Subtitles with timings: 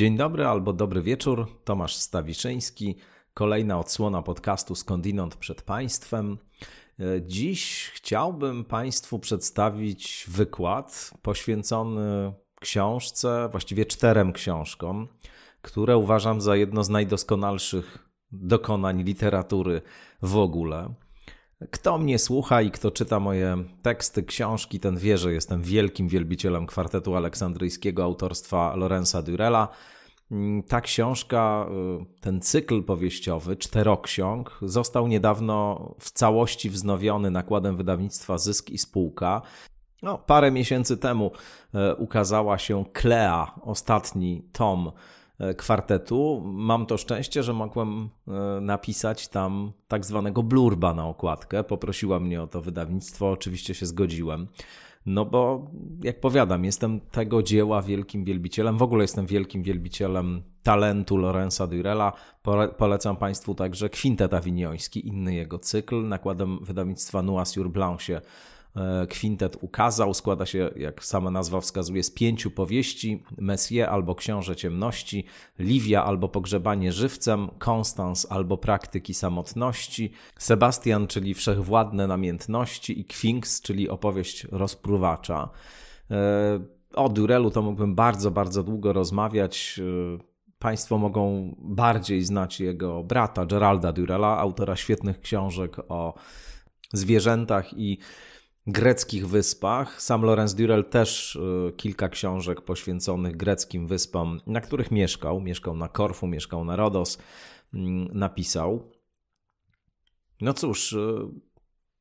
[0.00, 1.46] Dzień dobry albo dobry wieczór.
[1.64, 2.96] Tomasz Stawiszyński.
[3.34, 6.38] Kolejna odsłona podcastu Skądinąd przed Państwem.
[7.22, 15.08] Dziś chciałbym Państwu przedstawić wykład poświęcony książce, właściwie czterem książkom,
[15.62, 17.98] które uważam za jedno z najdoskonalszych
[18.32, 19.82] dokonań literatury
[20.22, 20.94] w ogóle.
[21.70, 26.66] Kto mnie słucha i kto czyta moje teksty, książki, ten wie, że jestem wielkim wielbicielem
[26.66, 29.68] kwartetu aleksandryjskiego autorstwa Lorenza Durella.
[30.30, 31.66] Mm, ta książka,
[32.02, 39.42] y, ten cykl powieściowy, czteroksiąg, został niedawno w całości wznowiony nakładem wydawnictwa Zysk i Spółka.
[40.02, 41.30] No, parę miesięcy temu
[41.74, 44.92] y, ukazała się Klea, ostatni tom
[45.40, 46.42] E, kwartetu.
[46.44, 48.08] Mam to szczęście, że mogłem
[48.60, 51.64] napisać tam tak zwanego blurba na okładkę.
[51.64, 54.46] Poprosiła mnie o to wydawnictwo, oczywiście się zgodziłem.
[55.06, 55.70] No bo,
[56.04, 58.78] jak powiadam, jestem tego dzieła wielkim wielbicielem.
[58.78, 62.12] W ogóle jestem wielkim wielbicielem talentu Lorenza Durella.
[62.78, 66.08] Polecam Państwu także Kwintet Awinioński, inny jego cykl.
[66.08, 68.20] Nakładem wydawnictwa Noir sur Blanche
[69.08, 70.14] kwintet ukazał.
[70.14, 75.24] Składa się, jak sama nazwa wskazuje, z pięciu powieści: Messie albo Książę Ciemności,
[75.58, 83.88] Livia albo Pogrzebanie żywcem, Konstans albo Praktyki Samotności, Sebastian, czyli Wszechwładne Namiętności i Kwinks, czyli
[83.88, 85.48] opowieść rozpruwacza.
[86.10, 86.60] E,
[86.94, 89.80] o Durelu to mógłbym bardzo, bardzo długo rozmawiać.
[90.16, 96.14] E, państwo mogą bardziej znać jego brata Geralda Durella, autora świetnych książek o
[96.92, 97.98] zwierzętach i
[98.72, 100.02] greckich wyspach.
[100.02, 105.40] Sam Lorenz Durel też y, kilka książek poświęconych greckim wyspom, na których mieszkał.
[105.40, 107.18] Mieszkał na Korfu, mieszkał na Rodos,
[107.74, 108.90] mm, napisał.
[110.40, 111.18] No cóż, y,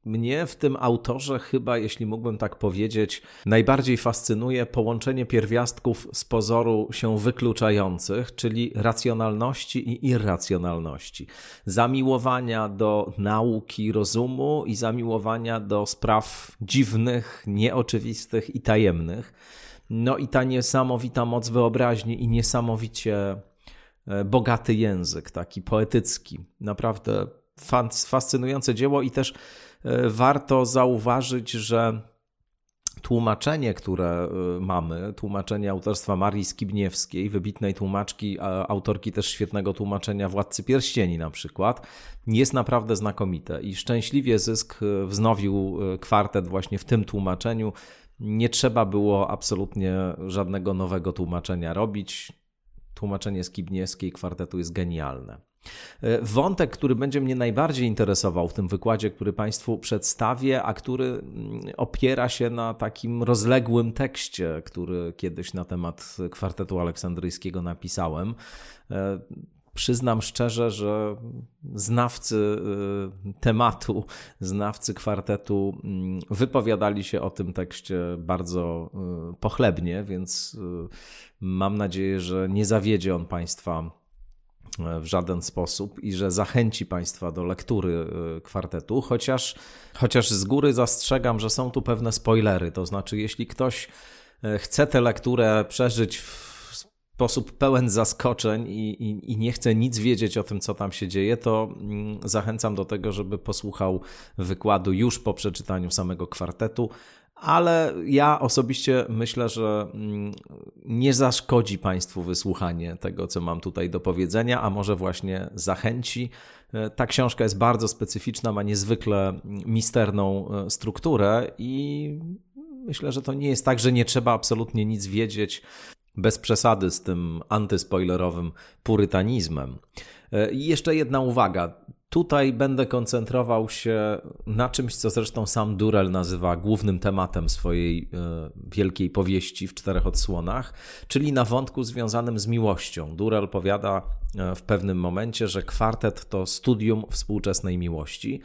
[0.06, 6.88] mnie w tym autorze chyba, jeśli mógłbym tak powiedzieć, najbardziej fascynuje połączenie pierwiastków z pozoru
[6.92, 11.28] się wykluczających, czyli racjonalności i irracjonalności.
[11.66, 19.34] Zamiłowania do nauki rozumu i zamiłowania do spraw dziwnych, nieoczywistych i tajemnych.
[19.90, 23.42] No i ta niesamowita moc wyobraźni i niesamowicie
[24.08, 26.40] e, bogaty język, taki poetycki.
[26.60, 27.28] Naprawdę
[28.08, 29.34] fascynujące dzieło i też
[30.10, 32.02] warto zauważyć, że
[33.02, 38.38] tłumaczenie, które e, mamy, tłumaczenie autorstwa Marii Skibniewskiej, wybitnej tłumaczki,
[38.68, 41.88] autorki też świetnego tłumaczenia Władcy Pierścieni na przykład,
[42.28, 47.74] jest naprawdę znakomite i szczęśliwie Zysk e, wznowił kwartet właśnie w tym tłumaczeniu.
[48.20, 49.96] Nie trzeba było absolutnie
[50.28, 52.34] żadnego nowego tłumaczenia robić.
[52.94, 55.49] Tłumaczenie Skibniewskiej kwartetu jest genialne.
[56.02, 61.06] E, wątek, który będzie mnie najbardziej interesował w tym wykładzie, który Państwu przedstawię, a który
[61.06, 68.36] mm, opiera się na takim rozległym tekście, który kiedyś na temat kwartetu aleksandryjskiego napisałem.
[68.92, 69.20] E,
[69.74, 71.16] przyznam szczerze, że
[71.76, 72.58] znawcy
[73.28, 74.06] e, tematu,
[74.40, 78.92] znawcy kwartetu mm, wypowiadali się o tym tekście bardzo
[79.40, 80.58] pochlebnie, więc
[81.40, 83.99] mam nadzieję, że nie zawiedzie on Państwa
[85.02, 88.08] w żaden sposób i że zachęci Państwa do lektury
[88.38, 89.56] y, kwartetu, chociaż,
[89.94, 92.72] chociaż z góry zastrzegam, że są tu pewne spoilery.
[92.72, 93.88] To znaczy, jeśli ktoś
[94.44, 96.40] y, chce tę lekturę przeżyć w
[97.20, 101.08] sposób pełen zaskoczeń i, i, i, nie chce nic wiedzieć o tym, co tam się
[101.08, 104.02] dzieje, to mm, zachęcam do tego, żeby posłuchał
[104.38, 106.90] wykładu już po przeczytaniu samego kwartetu
[107.42, 110.32] ale ja osobiście myślę, że mm,
[110.86, 116.30] nie zaszkodzi Państwu wysłuchanie tego, co mam tutaj do powiedzenia, a może właśnie zachęci.
[116.74, 122.20] E, ta książka jest bardzo specyficzna, ma niezwykle misterną e, strukturę i
[122.86, 125.62] myślę, że to nie jest tak, że nie trzeba absolutnie nic wiedzieć
[126.18, 128.52] bez przesady z tym antyspoilerowym
[128.84, 129.78] purytanizmem.
[130.32, 131.74] E, I jeszcze jedna uwaga.
[132.10, 138.50] Tutaj będę koncentrował się na czymś, co zresztą sam Durel nazywa głównym tematem swojej e,
[138.72, 140.74] wielkiej powieści w czterech odsłonach,
[141.08, 143.16] czyli na wątku związanym z miłością.
[143.16, 144.02] Durel powiada
[144.38, 148.42] e, w pewnym momencie, że kwartet to studium współczesnej miłości.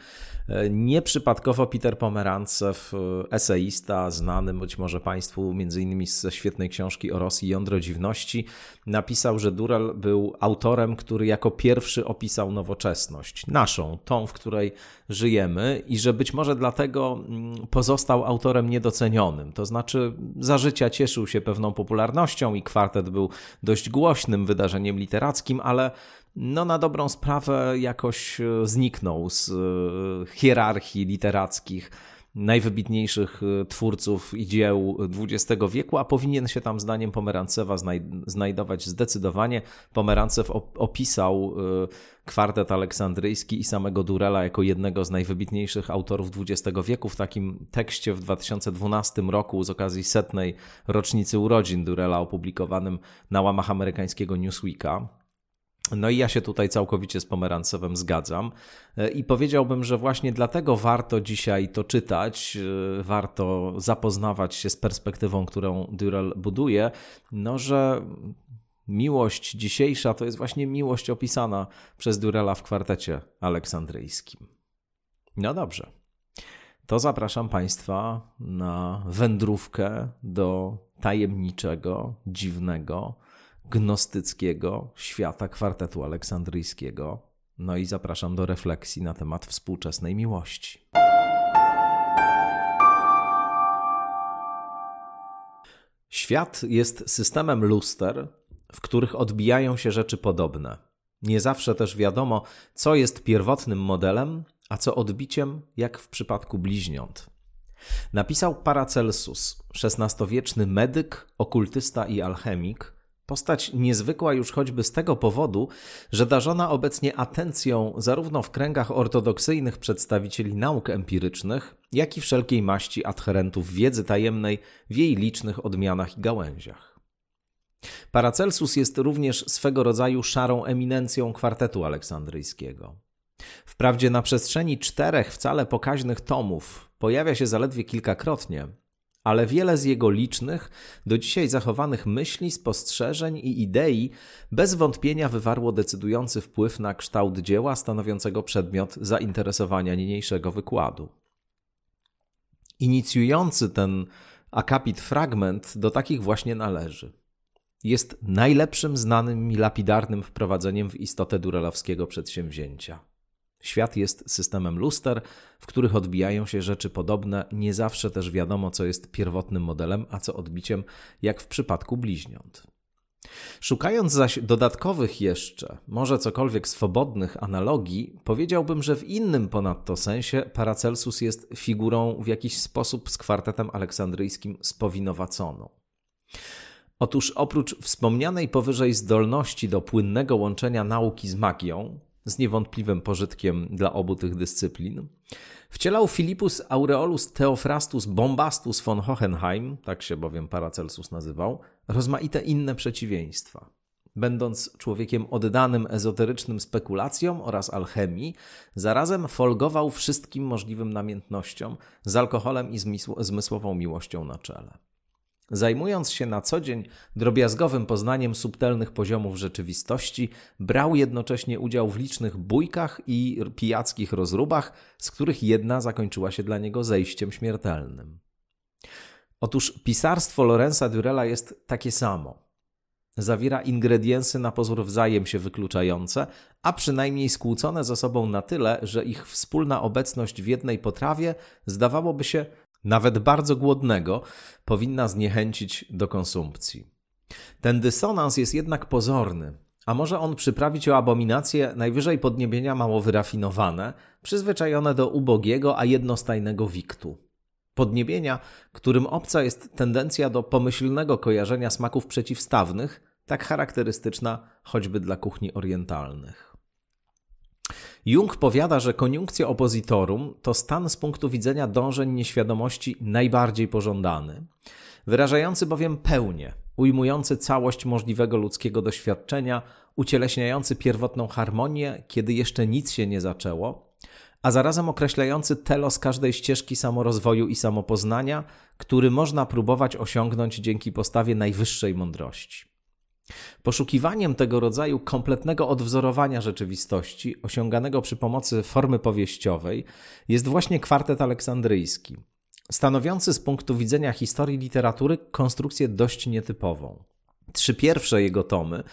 [0.69, 2.93] Nieprzypadkowo Peter Pomerancew,
[3.31, 8.45] eseista, znany być może Państwu innymi ze świetnej książki o Rosji Jądro Dziwności,
[8.85, 11.74] napisał, że Durel był autorem, który jako pierwszy
[12.05, 14.71] opisał nowoczesność, naszą, tą, w której
[15.09, 19.53] żyjemy i że być może dlatego mm, pozostał autorem niedocenionym.
[19.53, 23.29] To znaczy za życia cieszył się pewną popularnością i kwartet był
[23.63, 25.91] dość głośnym wydarzeniem literackim, ale
[26.35, 31.91] no na dobrą sprawę jakoś e, zniknął z e, hierarchii literackich
[32.35, 37.75] najwybitniejszych y, twórców i dzieł XX wieku, a powinien się tam zdaniem Pomerancewa
[38.27, 39.61] znajdować zdecydowanie.
[39.93, 41.53] Pomerancew opisał
[41.83, 41.87] y,
[42.25, 48.13] kwartet aleksandryjski i samego Durela jako jednego z najwybitniejszych autorów XX wieku w takim tekście
[48.13, 50.55] w 2012 roku z okazji setnej
[50.87, 52.99] rocznicy urodzin Durela opublikowanym
[53.31, 55.24] na łamach amerykańskiego Newsweeka.
[55.91, 58.51] No i ja się tutaj całkowicie z Pomerancewem zgadzam
[58.97, 62.57] e, i powiedziałbym, że właśnie dlatego warto dzisiaj to czytać,
[62.99, 66.91] e, warto zapoznawać się z perspektywą, którą Durrell buduje,
[67.31, 68.01] no że
[68.87, 71.67] miłość dzisiejsza to jest właśnie miłość opisana
[71.97, 74.47] przez Durella w kwartecie aleksandryjskim.
[75.37, 75.91] No dobrze.
[76.85, 83.15] To zapraszam Państwa na wędrówkę do tajemniczego, dziwnego,
[83.69, 87.21] gnostyckiego świata kwartetu aleksandryjskiego.
[87.57, 90.87] No i zapraszam do refleksji na temat współczesnej miłości.
[96.09, 98.27] Świat jest systemem luster,
[98.71, 100.77] w których odbijają się rzeczy podobne.
[101.21, 107.29] Nie zawsze też wiadomo, co jest pierwotnym modelem, a co odbiciem, jak w przypadku bliźniąt.
[108.13, 112.94] Napisał Paracelsus, XVI-wieczny medyk, okultysta i alchemik,
[113.25, 115.67] Postać niezwykła już choćby z tego powodu,
[116.11, 123.05] że darzona obecnie atencją zarówno w kręgach ortodoksyjnych przedstawicieli nauk empirycznych, jak i wszelkiej maści
[123.05, 126.99] adherentów wiedzy tajemnej w jej licznych odmianach i gałęziach.
[128.11, 132.95] Paracelsus jest również swego rodzaju szarą eminencją kwartetu aleksandryjskiego.
[133.65, 138.67] Wprawdzie na przestrzeni czterech wcale pokaźnych tomów pojawia się zaledwie kilkakrotnie,
[139.25, 140.69] ale wiele z jego licznych,
[141.05, 144.09] do dzisiaj zachowanych myśli, spostrzeżeń i idei
[144.51, 151.09] bez wątpienia wywarło decydujący wpływ na kształt dzieła stanowiącego przedmiot zainteresowania niniejszego wykładu.
[152.79, 154.05] Inicjujący ten
[154.51, 157.11] akapit fragment do takich właśnie należy.
[157.83, 163.14] Jest najlepszym znanym mi lapidarnym wprowadzeniem w istotę durelowskiego przedsięwzięcia.
[163.65, 165.21] Świat jest systemem luster,
[165.59, 170.19] w których odbijają się rzeczy podobne, nie zawsze też wiadomo, co jest pierwotnym modelem, a
[170.19, 170.83] co odbiciem,
[171.21, 172.63] jak w przypadku bliźniąt.
[173.59, 181.21] Szukając zaś dodatkowych jeszcze, może cokolwiek swobodnych analogii, powiedziałbym, że w innym ponadto sensie Paracelsus
[181.21, 185.69] jest figurą w jakiś sposób z kwartetem aleksandryjskim spowinowaconą.
[186.99, 193.93] Otóż oprócz wspomnianej powyżej zdolności do płynnego łączenia nauki z magią, z niewątpliwym pożytkiem dla
[193.93, 195.07] obu tych dyscyplin.
[195.69, 203.69] Wcielał Filipus Aureolus Theophrastus Bombastus von Hohenheim, tak się bowiem Paracelsus nazywał, rozmaite inne przeciwieństwa.
[204.15, 208.35] Będąc człowiekiem oddanym ezoterycznym spekulacjom oraz alchemii,
[208.75, 212.79] zarazem folgował wszystkim możliwym namiętnościom z alkoholem i
[213.17, 214.77] zmysłową miłością na czele.
[215.51, 222.37] Zajmując się na co dzień drobiazgowym poznaniem subtelnych poziomów rzeczywistości, brał jednocześnie udział w licznych
[222.37, 228.19] bójkach i pijackich rozróbach, z których jedna zakończyła się dla niego zejściem śmiertelnym.
[229.41, 232.45] Otóż pisarstwo Lorenza Durella jest takie samo.
[233.17, 236.27] Zawiera ingrediensy na pozór wzajem się wykluczające,
[236.63, 242.23] a przynajmniej skłócone ze sobą na tyle, że ich wspólna obecność w jednej potrawie zdawałoby
[242.23, 242.45] się
[242.85, 244.21] nawet bardzo głodnego,
[244.65, 246.87] powinna zniechęcić do konsumpcji.
[247.61, 249.53] Ten dysonans jest jednak pozorny,
[249.85, 256.67] a może on przyprawić o abominacje najwyżej podniebienia mało wyrafinowane, przyzwyczajone do ubogiego, a jednostajnego
[256.67, 257.17] wiktu.
[257.73, 258.39] Podniebienia,
[258.71, 266.44] którym obca jest tendencja do pomyślnego kojarzenia smaków przeciwstawnych, tak charakterystyczna choćby dla kuchni orientalnych.
[268.05, 274.45] Jung powiada, że koniunkcja opozitorum to stan z punktu widzenia dążeń nieświadomości najbardziej pożądany,
[275.07, 279.61] wyrażający bowiem pełnię, ujmujący całość możliwego ludzkiego doświadczenia,
[279.95, 283.95] ucieleśniający pierwotną harmonię, kiedy jeszcze nic się nie zaczęło,
[284.41, 288.43] a zarazem określający telos każdej ścieżki samorozwoju i samopoznania,
[288.77, 292.74] który można próbować osiągnąć dzięki postawie najwyższej mądrości.
[293.63, 299.85] Poszukiwaniem tego rodzaju kompletnego odwzorowania rzeczywistości, osiąganego przy pomocy formy powieściowej,
[300.27, 302.17] jest właśnie kwartet aleksandryjski,
[302.71, 307.03] stanowiący z punktu widzenia historii literatury konstrukcję dość nietypową.
[307.53, 308.83] Trzy pierwsze jego tomy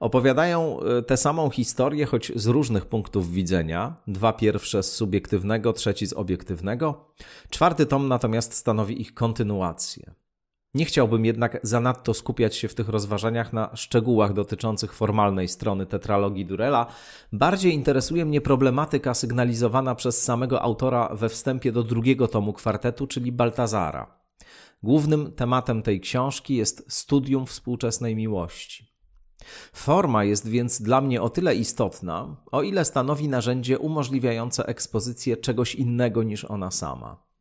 [0.00, 3.96] opowiadają e, tę samą historię, choć z różnych punktów widzenia.
[4.06, 7.12] Dwa pierwsze z subiektywnego, trzeci z obiektywnego.
[7.50, 10.14] Czwarty tom natomiast stanowi ich kontynuację.
[10.74, 16.46] Nie chciałbym jednak zanadto skupiać się w tych rozważaniach na szczegółach dotyczących formalnej strony tetralogii
[16.46, 16.86] Durela.
[17.32, 23.32] Bardziej interesuje mnie problematyka sygnalizowana przez samego autora we wstępie do drugiego tomu kwartetu, czyli
[23.32, 24.22] Baltazara.
[24.82, 28.92] Głównym tematem tej książki jest studium współczesnej miłości.
[29.72, 35.74] Forma jest więc dla mnie o tyle istotna, o ile stanowi narzędzie umożliwiające ekspozycję czegoś
[35.74, 37.31] innego niż ona sama.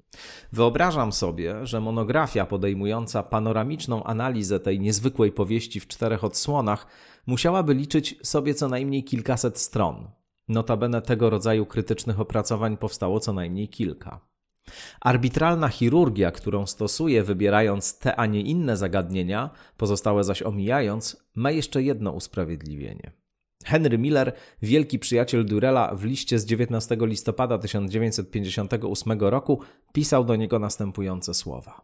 [0.53, 6.88] Wyobrażam sobie, że monografia podejmująca panoramiczną analizę tej niezwykłej powieści w czterech odsłonach
[7.27, 10.12] musiałaby liczyć sobie co najmniej kilkaset stron.
[10.48, 14.20] Notabene tego rodzaju krytycznych opracowań powstało co najmniej kilka.
[15.01, 21.84] Arbitralna chirurgia, którą stosuje, wybierając te, a nie inne zagadnienia, pozostałe zaś omijając, ma jeszcze
[21.84, 23.21] jedno usprawiedliwienie.
[23.65, 29.60] Henry Miller, wielki przyjaciel Durella, w liście z 19 listopada 1958 roku
[29.94, 31.82] pisał do niego następujące słowa.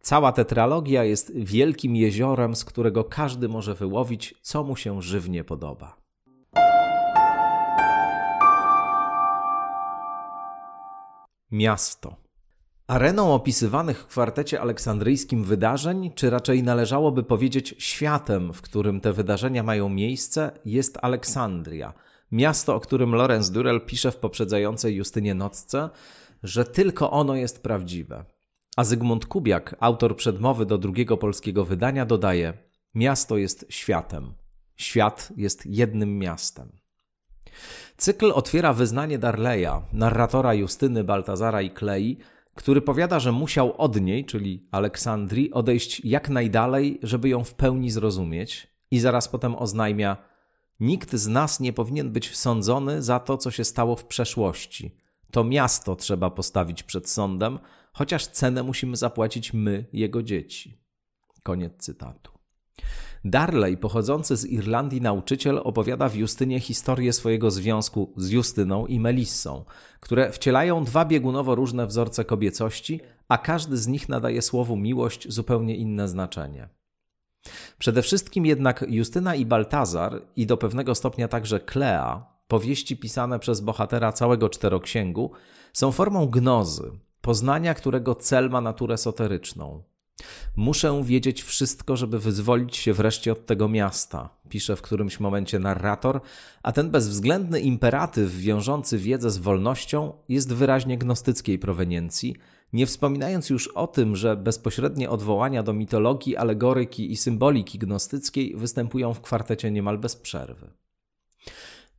[0.00, 5.96] Cała tetralogia jest wielkim jeziorem, z którego każdy może wyłowić, co mu się żywnie podoba.
[11.50, 12.21] Miasto.
[12.92, 19.62] Areną opisywanych w kwartecie aleksandryjskim wydarzeń, czy raczej należałoby powiedzieć światem, w którym te wydarzenia
[19.62, 21.92] mają miejsce, jest Aleksandria,
[22.32, 25.90] miasto, o którym Lorenz Durel pisze w poprzedzającej Justynie Nocce,
[26.42, 28.24] że tylko ono jest prawdziwe.
[28.76, 32.52] A Zygmunt Kubiak, autor przedmowy do drugiego polskiego wydania, dodaje:
[32.94, 34.34] Miasto jest światem,
[34.76, 36.72] świat jest jednym miastem.
[37.96, 42.18] Cykl otwiera wyznanie Darleya, narratora Justyny, Baltazara i Klei,
[42.54, 47.90] który powiada, że musiał od niej, czyli Aleksandrii, odejść jak najdalej, żeby ją w pełni
[47.90, 50.16] zrozumieć, i zaraz potem oznajmia:
[50.80, 54.96] Nikt z nas nie powinien być sądzony za to, co się stało w przeszłości.
[55.30, 57.58] To miasto trzeba postawić przed sądem,
[57.92, 60.82] chociaż cenę musimy zapłacić my, jego dzieci.
[61.42, 62.32] Koniec cytatu.
[63.24, 69.64] Darley, pochodzący z Irlandii nauczyciel, opowiada w Justynie historię swojego związku z Justyną i Melissą,
[70.00, 75.76] które wcielają dwa biegunowo różne wzorce kobiecości, a każdy z nich nadaje słowu miłość zupełnie
[75.76, 76.68] inne znaczenie.
[77.78, 83.60] Przede wszystkim jednak Justyna i Baltazar, i do pewnego stopnia także Klea, powieści pisane przez
[83.60, 85.30] bohatera całego czteroksięgu,
[85.72, 89.82] są formą gnozy, poznania, którego cel ma naturę soteryczną.
[90.56, 96.20] Muszę wiedzieć wszystko, żeby wyzwolić się wreszcie od tego miasta, pisze w którymś momencie narrator,
[96.62, 102.36] a ten bezwzględny imperatyw wiążący wiedzę z wolnością jest wyraźnie gnostyckiej proweniencji,
[102.72, 109.14] nie wspominając już o tym, że bezpośrednie odwołania do mitologii, alegoryki i symboliki gnostyckiej występują
[109.14, 110.70] w kwartecie niemal bez przerwy.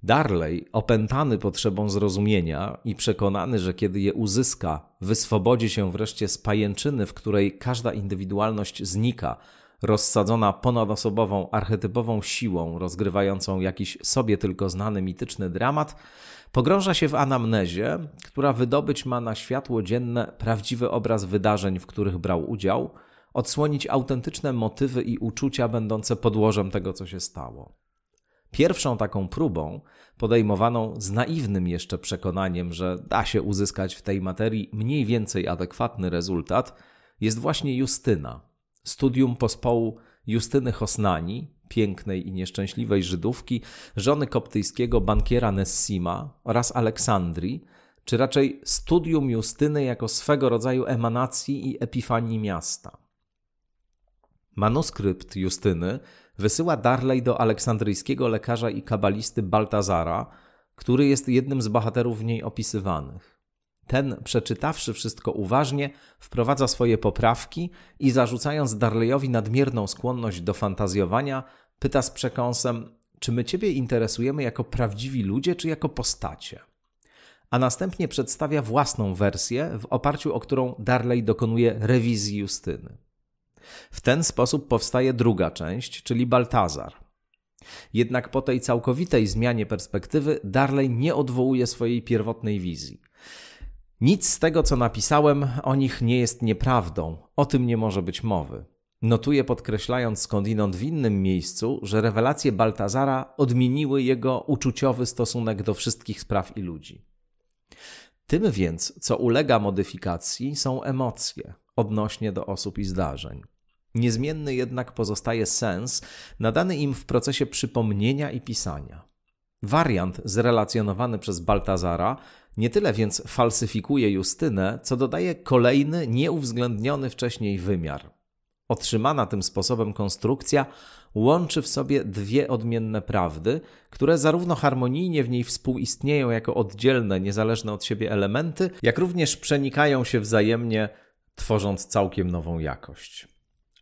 [0.04, 7.06] Darley, opętany potrzebą zrozumienia i przekonany, że kiedy je uzyska, wyswobodzi się wreszcie z pajęczyny,
[7.06, 9.38] w której każda indywidualność znika,
[9.82, 15.96] rozsadzona ponadosobową, archetypową siłą, rozgrywającą jakiś sobie tylko znany mityczny dramat,
[16.52, 22.18] pogrąża się w anamnezie, która wydobyć ma na światło dzienne prawdziwy obraz wydarzeń, w których
[22.18, 22.90] brał udział,
[23.34, 27.83] odsłonić autentyczne motywy i uczucia będące podłożem tego, co się stało.
[28.54, 29.82] Pierwszą taką próbą,
[30.18, 36.10] podejmowaną z naiwnym jeszcze przekonaniem, że da się uzyskać w tej materii mniej więcej adekwatny
[36.10, 36.76] rezultat,
[37.22, 38.42] jest właśnie Justyna.
[38.84, 43.62] Studium pospołu Justyny Hosnani, pięknej i nieszczęśliwej Żydówki,
[43.96, 47.64] żony koptyjskiego bankiera Nessima oraz Aleksandrii,
[48.06, 52.98] czy raczej studium Justyny jako swego rodzaju emanacji i epifanii miasta.
[54.56, 56.00] Manuskrypt Justyny
[56.38, 60.26] wysyła Darley do aleksandryjskiego lekarza i kabalisty Baltazara,
[60.76, 63.40] który jest jednym z bohaterów w niej opisywanych.
[63.88, 71.44] Ten, przeczytawszy wszystko uważnie, wprowadza swoje poprawki i zarzucając Darleyowi nadmierną skłonność do fantazjowania,
[71.80, 76.60] pyta z przekąsem, czy my Ciebie interesujemy jako prawdziwi ludzie, czy jako postacie?
[77.50, 82.98] A następnie przedstawia własną wersję, w oparciu o którą Darley dokonuje rewizji Justyny.
[83.92, 86.94] W ten sposób powstaje druga część, czyli Baltazar.
[87.94, 93.02] Jednak po tej całkowitej zmianie perspektywy Darley nie odwołuje swojej pierwotnej wizji.
[94.02, 98.24] Nic z tego, co napisałem o nich nie jest nieprawdą, o tym nie może być
[98.24, 98.66] mowy.
[99.02, 106.22] Notuję podkreślając skądinąd w innym miejscu, że rewelacje Baltazara odmieniły jego uczuciowy stosunek do wszystkich
[106.22, 107.06] spraw i ludzi.
[108.28, 113.42] Tym więc, co ulega modyfikacji, są emocje odnośnie do osób i zdarzeń.
[113.96, 116.02] Niezmienny jednak pozostaje sens
[116.40, 119.04] nadany im w procesie przypomnienia i pisania.
[119.64, 122.18] Wariant zrelacjonowany przez Baltazara
[122.58, 128.12] nie tyle więc falsyfikuje Justynę, co dodaje kolejny, nieuwzględniony wcześniej wymiar.
[128.68, 130.66] Otrzymana tym sposobem konstrukcja
[131.16, 137.74] łączy w sobie dwie odmienne prawdy, które zarówno harmonijnie w niej współistnieją jako oddzielne, niezależne
[137.74, 140.90] od siebie elementy, jak również przenikają się wzajemnie,
[141.36, 143.33] tworząc całkiem nową jakość.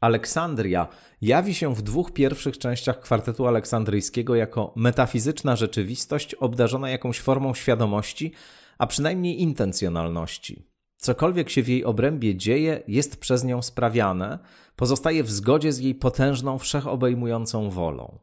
[0.02, 0.88] Aleksandria
[1.22, 8.32] jawi się w dwóch pierwszych częściach kwartetu aleksandryjskiego jako metafizyczna rzeczywistość obdarzona jakąś formą świadomości,
[8.78, 10.66] a przynajmniej intencjonalności.
[10.98, 14.40] Cokolwiek się w jej obrębie dzieje, jest przez nią sprawiane,
[14.76, 18.20] pozostaje w zgodzie z jej potężną, wszechobejmującą wolą.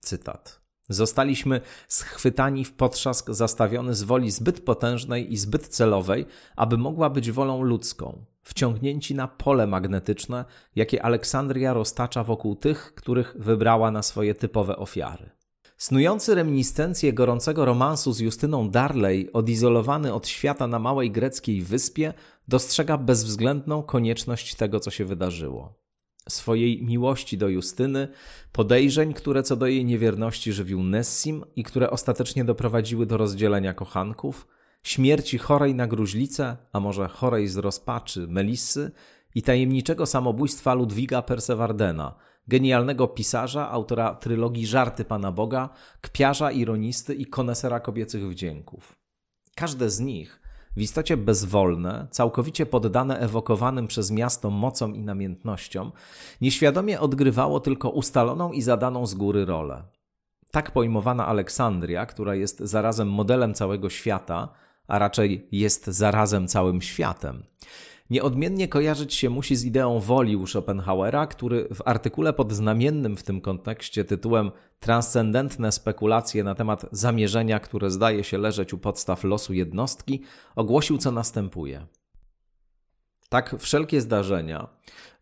[0.00, 0.63] Cytat.
[0.88, 6.26] Zostaliśmy schwytani w potrzask zastawiony z woli zbyt potężnej i zbyt celowej,
[6.56, 10.44] aby mogła być wolą ludzką, wciągnięci na pole magnetyczne,
[10.76, 15.30] jakie Aleksandria roztacza wokół tych, których wybrała na swoje typowe ofiary.
[15.76, 22.14] Snujący reminiscencję gorącego romansu z Justyną Darley, odizolowany od świata na małej greckiej wyspie,
[22.48, 25.83] dostrzega bezwzględną konieczność tego, co się wydarzyło.
[26.28, 28.08] Swojej miłości do Justyny,
[28.52, 34.46] podejrzeń, które co do jej niewierności żywił Nessim i które ostatecznie doprowadziły do rozdzielenia kochanków,
[34.82, 38.90] śmierci chorej na gruźlicę, a może chorej z rozpaczy Melissy
[39.34, 42.14] i tajemniczego samobójstwa Ludwiga Persewardena–
[42.48, 45.68] genialnego pisarza, autora trylogii Żarty Pana Boga,
[46.00, 48.96] kpiarza, ironisty i konesera kobiecych wdzięków.
[49.54, 50.40] Każde z nich,
[50.76, 55.92] w istocie bezwolne, całkowicie poddane ewokowanym przez miasto mocom i namiętnościom,
[56.40, 59.82] nieświadomie odgrywało tylko ustaloną i zadaną z góry rolę.
[60.50, 64.48] Tak pojmowana Aleksandria, która jest zarazem modelem całego świata,
[64.88, 67.44] a raczej jest zarazem całym światem,
[68.10, 73.22] Nieodmiennie kojarzyć się musi z ideą woli u Schopenhauera, który w artykule pod znamiennym w
[73.22, 79.52] tym kontekście tytułem Transcendentne spekulacje na temat zamierzenia, które zdaje się leżeć u podstaw losu
[79.52, 80.22] jednostki,
[80.56, 81.86] ogłosił co następuje.
[83.28, 84.68] Tak, wszelkie zdarzenia,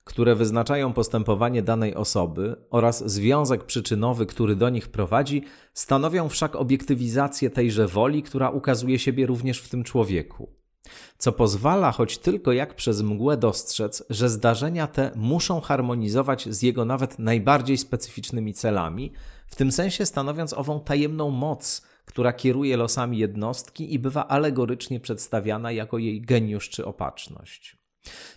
[0.05, 5.43] które wyznaczają postępowanie danej osoby oraz związek przyczynowy, który do nich prowadzi,
[5.75, 10.62] stanowią wszak obiektywizację tejże woli, która ukazuje siebie również w tym człowieku
[11.19, 16.85] co pozwala choć tylko jak przez mgłę dostrzec, że zdarzenia te muszą harmonizować z jego
[16.85, 19.13] nawet najbardziej specyficznymi celami,
[19.47, 25.73] w tym sensie stanowiąc ową tajemną moc, która kieruje losami jednostki i bywa alegorycznie przedstawiana
[25.73, 27.82] jako jej geniusz czy opatrzność.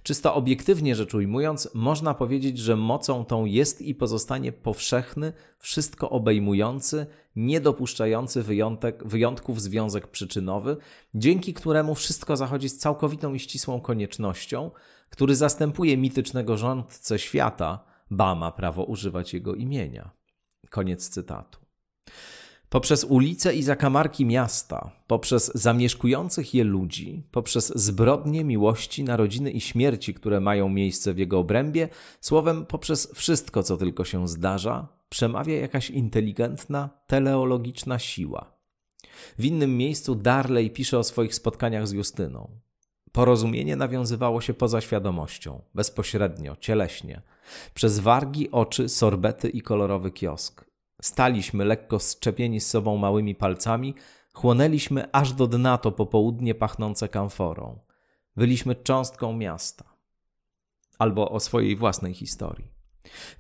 [0.04, 7.06] Czysto obiektywnie rzecz ujmując, można powiedzieć, że mocą tą jest i pozostanie powszechny, wszystko obejmujący,
[7.36, 10.78] niedopuszczający wyjątek, wyjątków związek przyczynowy,
[11.16, 14.72] dzięki któremu wszystko zachodzi z całkowitą i ścisłą koniecznością,
[15.10, 20.12] który zastępuje mitycznego rządcę świata, ba ma prawo używać jego imienia.
[20.70, 21.60] Koniec cytatu.
[22.76, 30.14] Poprzez ulice i zakamarki miasta, poprzez zamieszkujących je ludzi, poprzez zbrodnie miłości, narodziny i śmierci,
[30.14, 31.90] które mają miejsce w jego obrębie,
[32.22, 38.58] słowem poprzez wszystko, co tylko się zdarza, przemawia jakaś inteligentna, teleologiczna siła.
[39.38, 42.50] W innym miejscu Darley pisze o swoich spotkaniach z Justyną.
[43.12, 47.22] Porozumienie nawiązywało się poza świadomością, bezpośrednio, cieleśnie,
[47.74, 50.65] przez wargi, oczy, sorbety i kolorowy kiosk.
[51.02, 53.96] Staliśmy lekko szczepieni z sobą małymi palcami,
[54.34, 57.80] chłonęliśmy aż do dna to popołudnie pachnące kamforą.
[58.36, 59.96] Byliśmy cząstką miasta.
[61.00, 62.76] Albo o swojej własnej historii.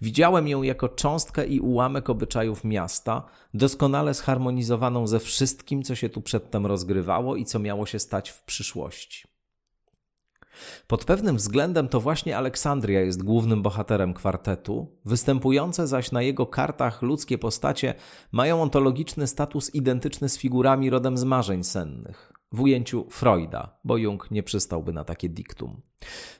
[0.01, 6.21] Widziałem ją jako cząstkę i ułamek obyczajów miasta, doskonale zharmonizowaną ze wszystkim, co się tu
[6.21, 9.34] przedtem rozgrywało i co miało się stać w przyszłości.
[10.87, 17.01] Pod pewnym względem to właśnie Aleksandria jest głównym bohaterem kwartetu, występujące zaś na jego kartach
[17.01, 17.93] ludzkie postacie
[18.31, 22.33] mają ontologiczny status identyczny z figurami rodem z marzeń sennych.
[22.51, 25.81] W ujęciu Freuda, bo Jung nie przystałby na takie diktum.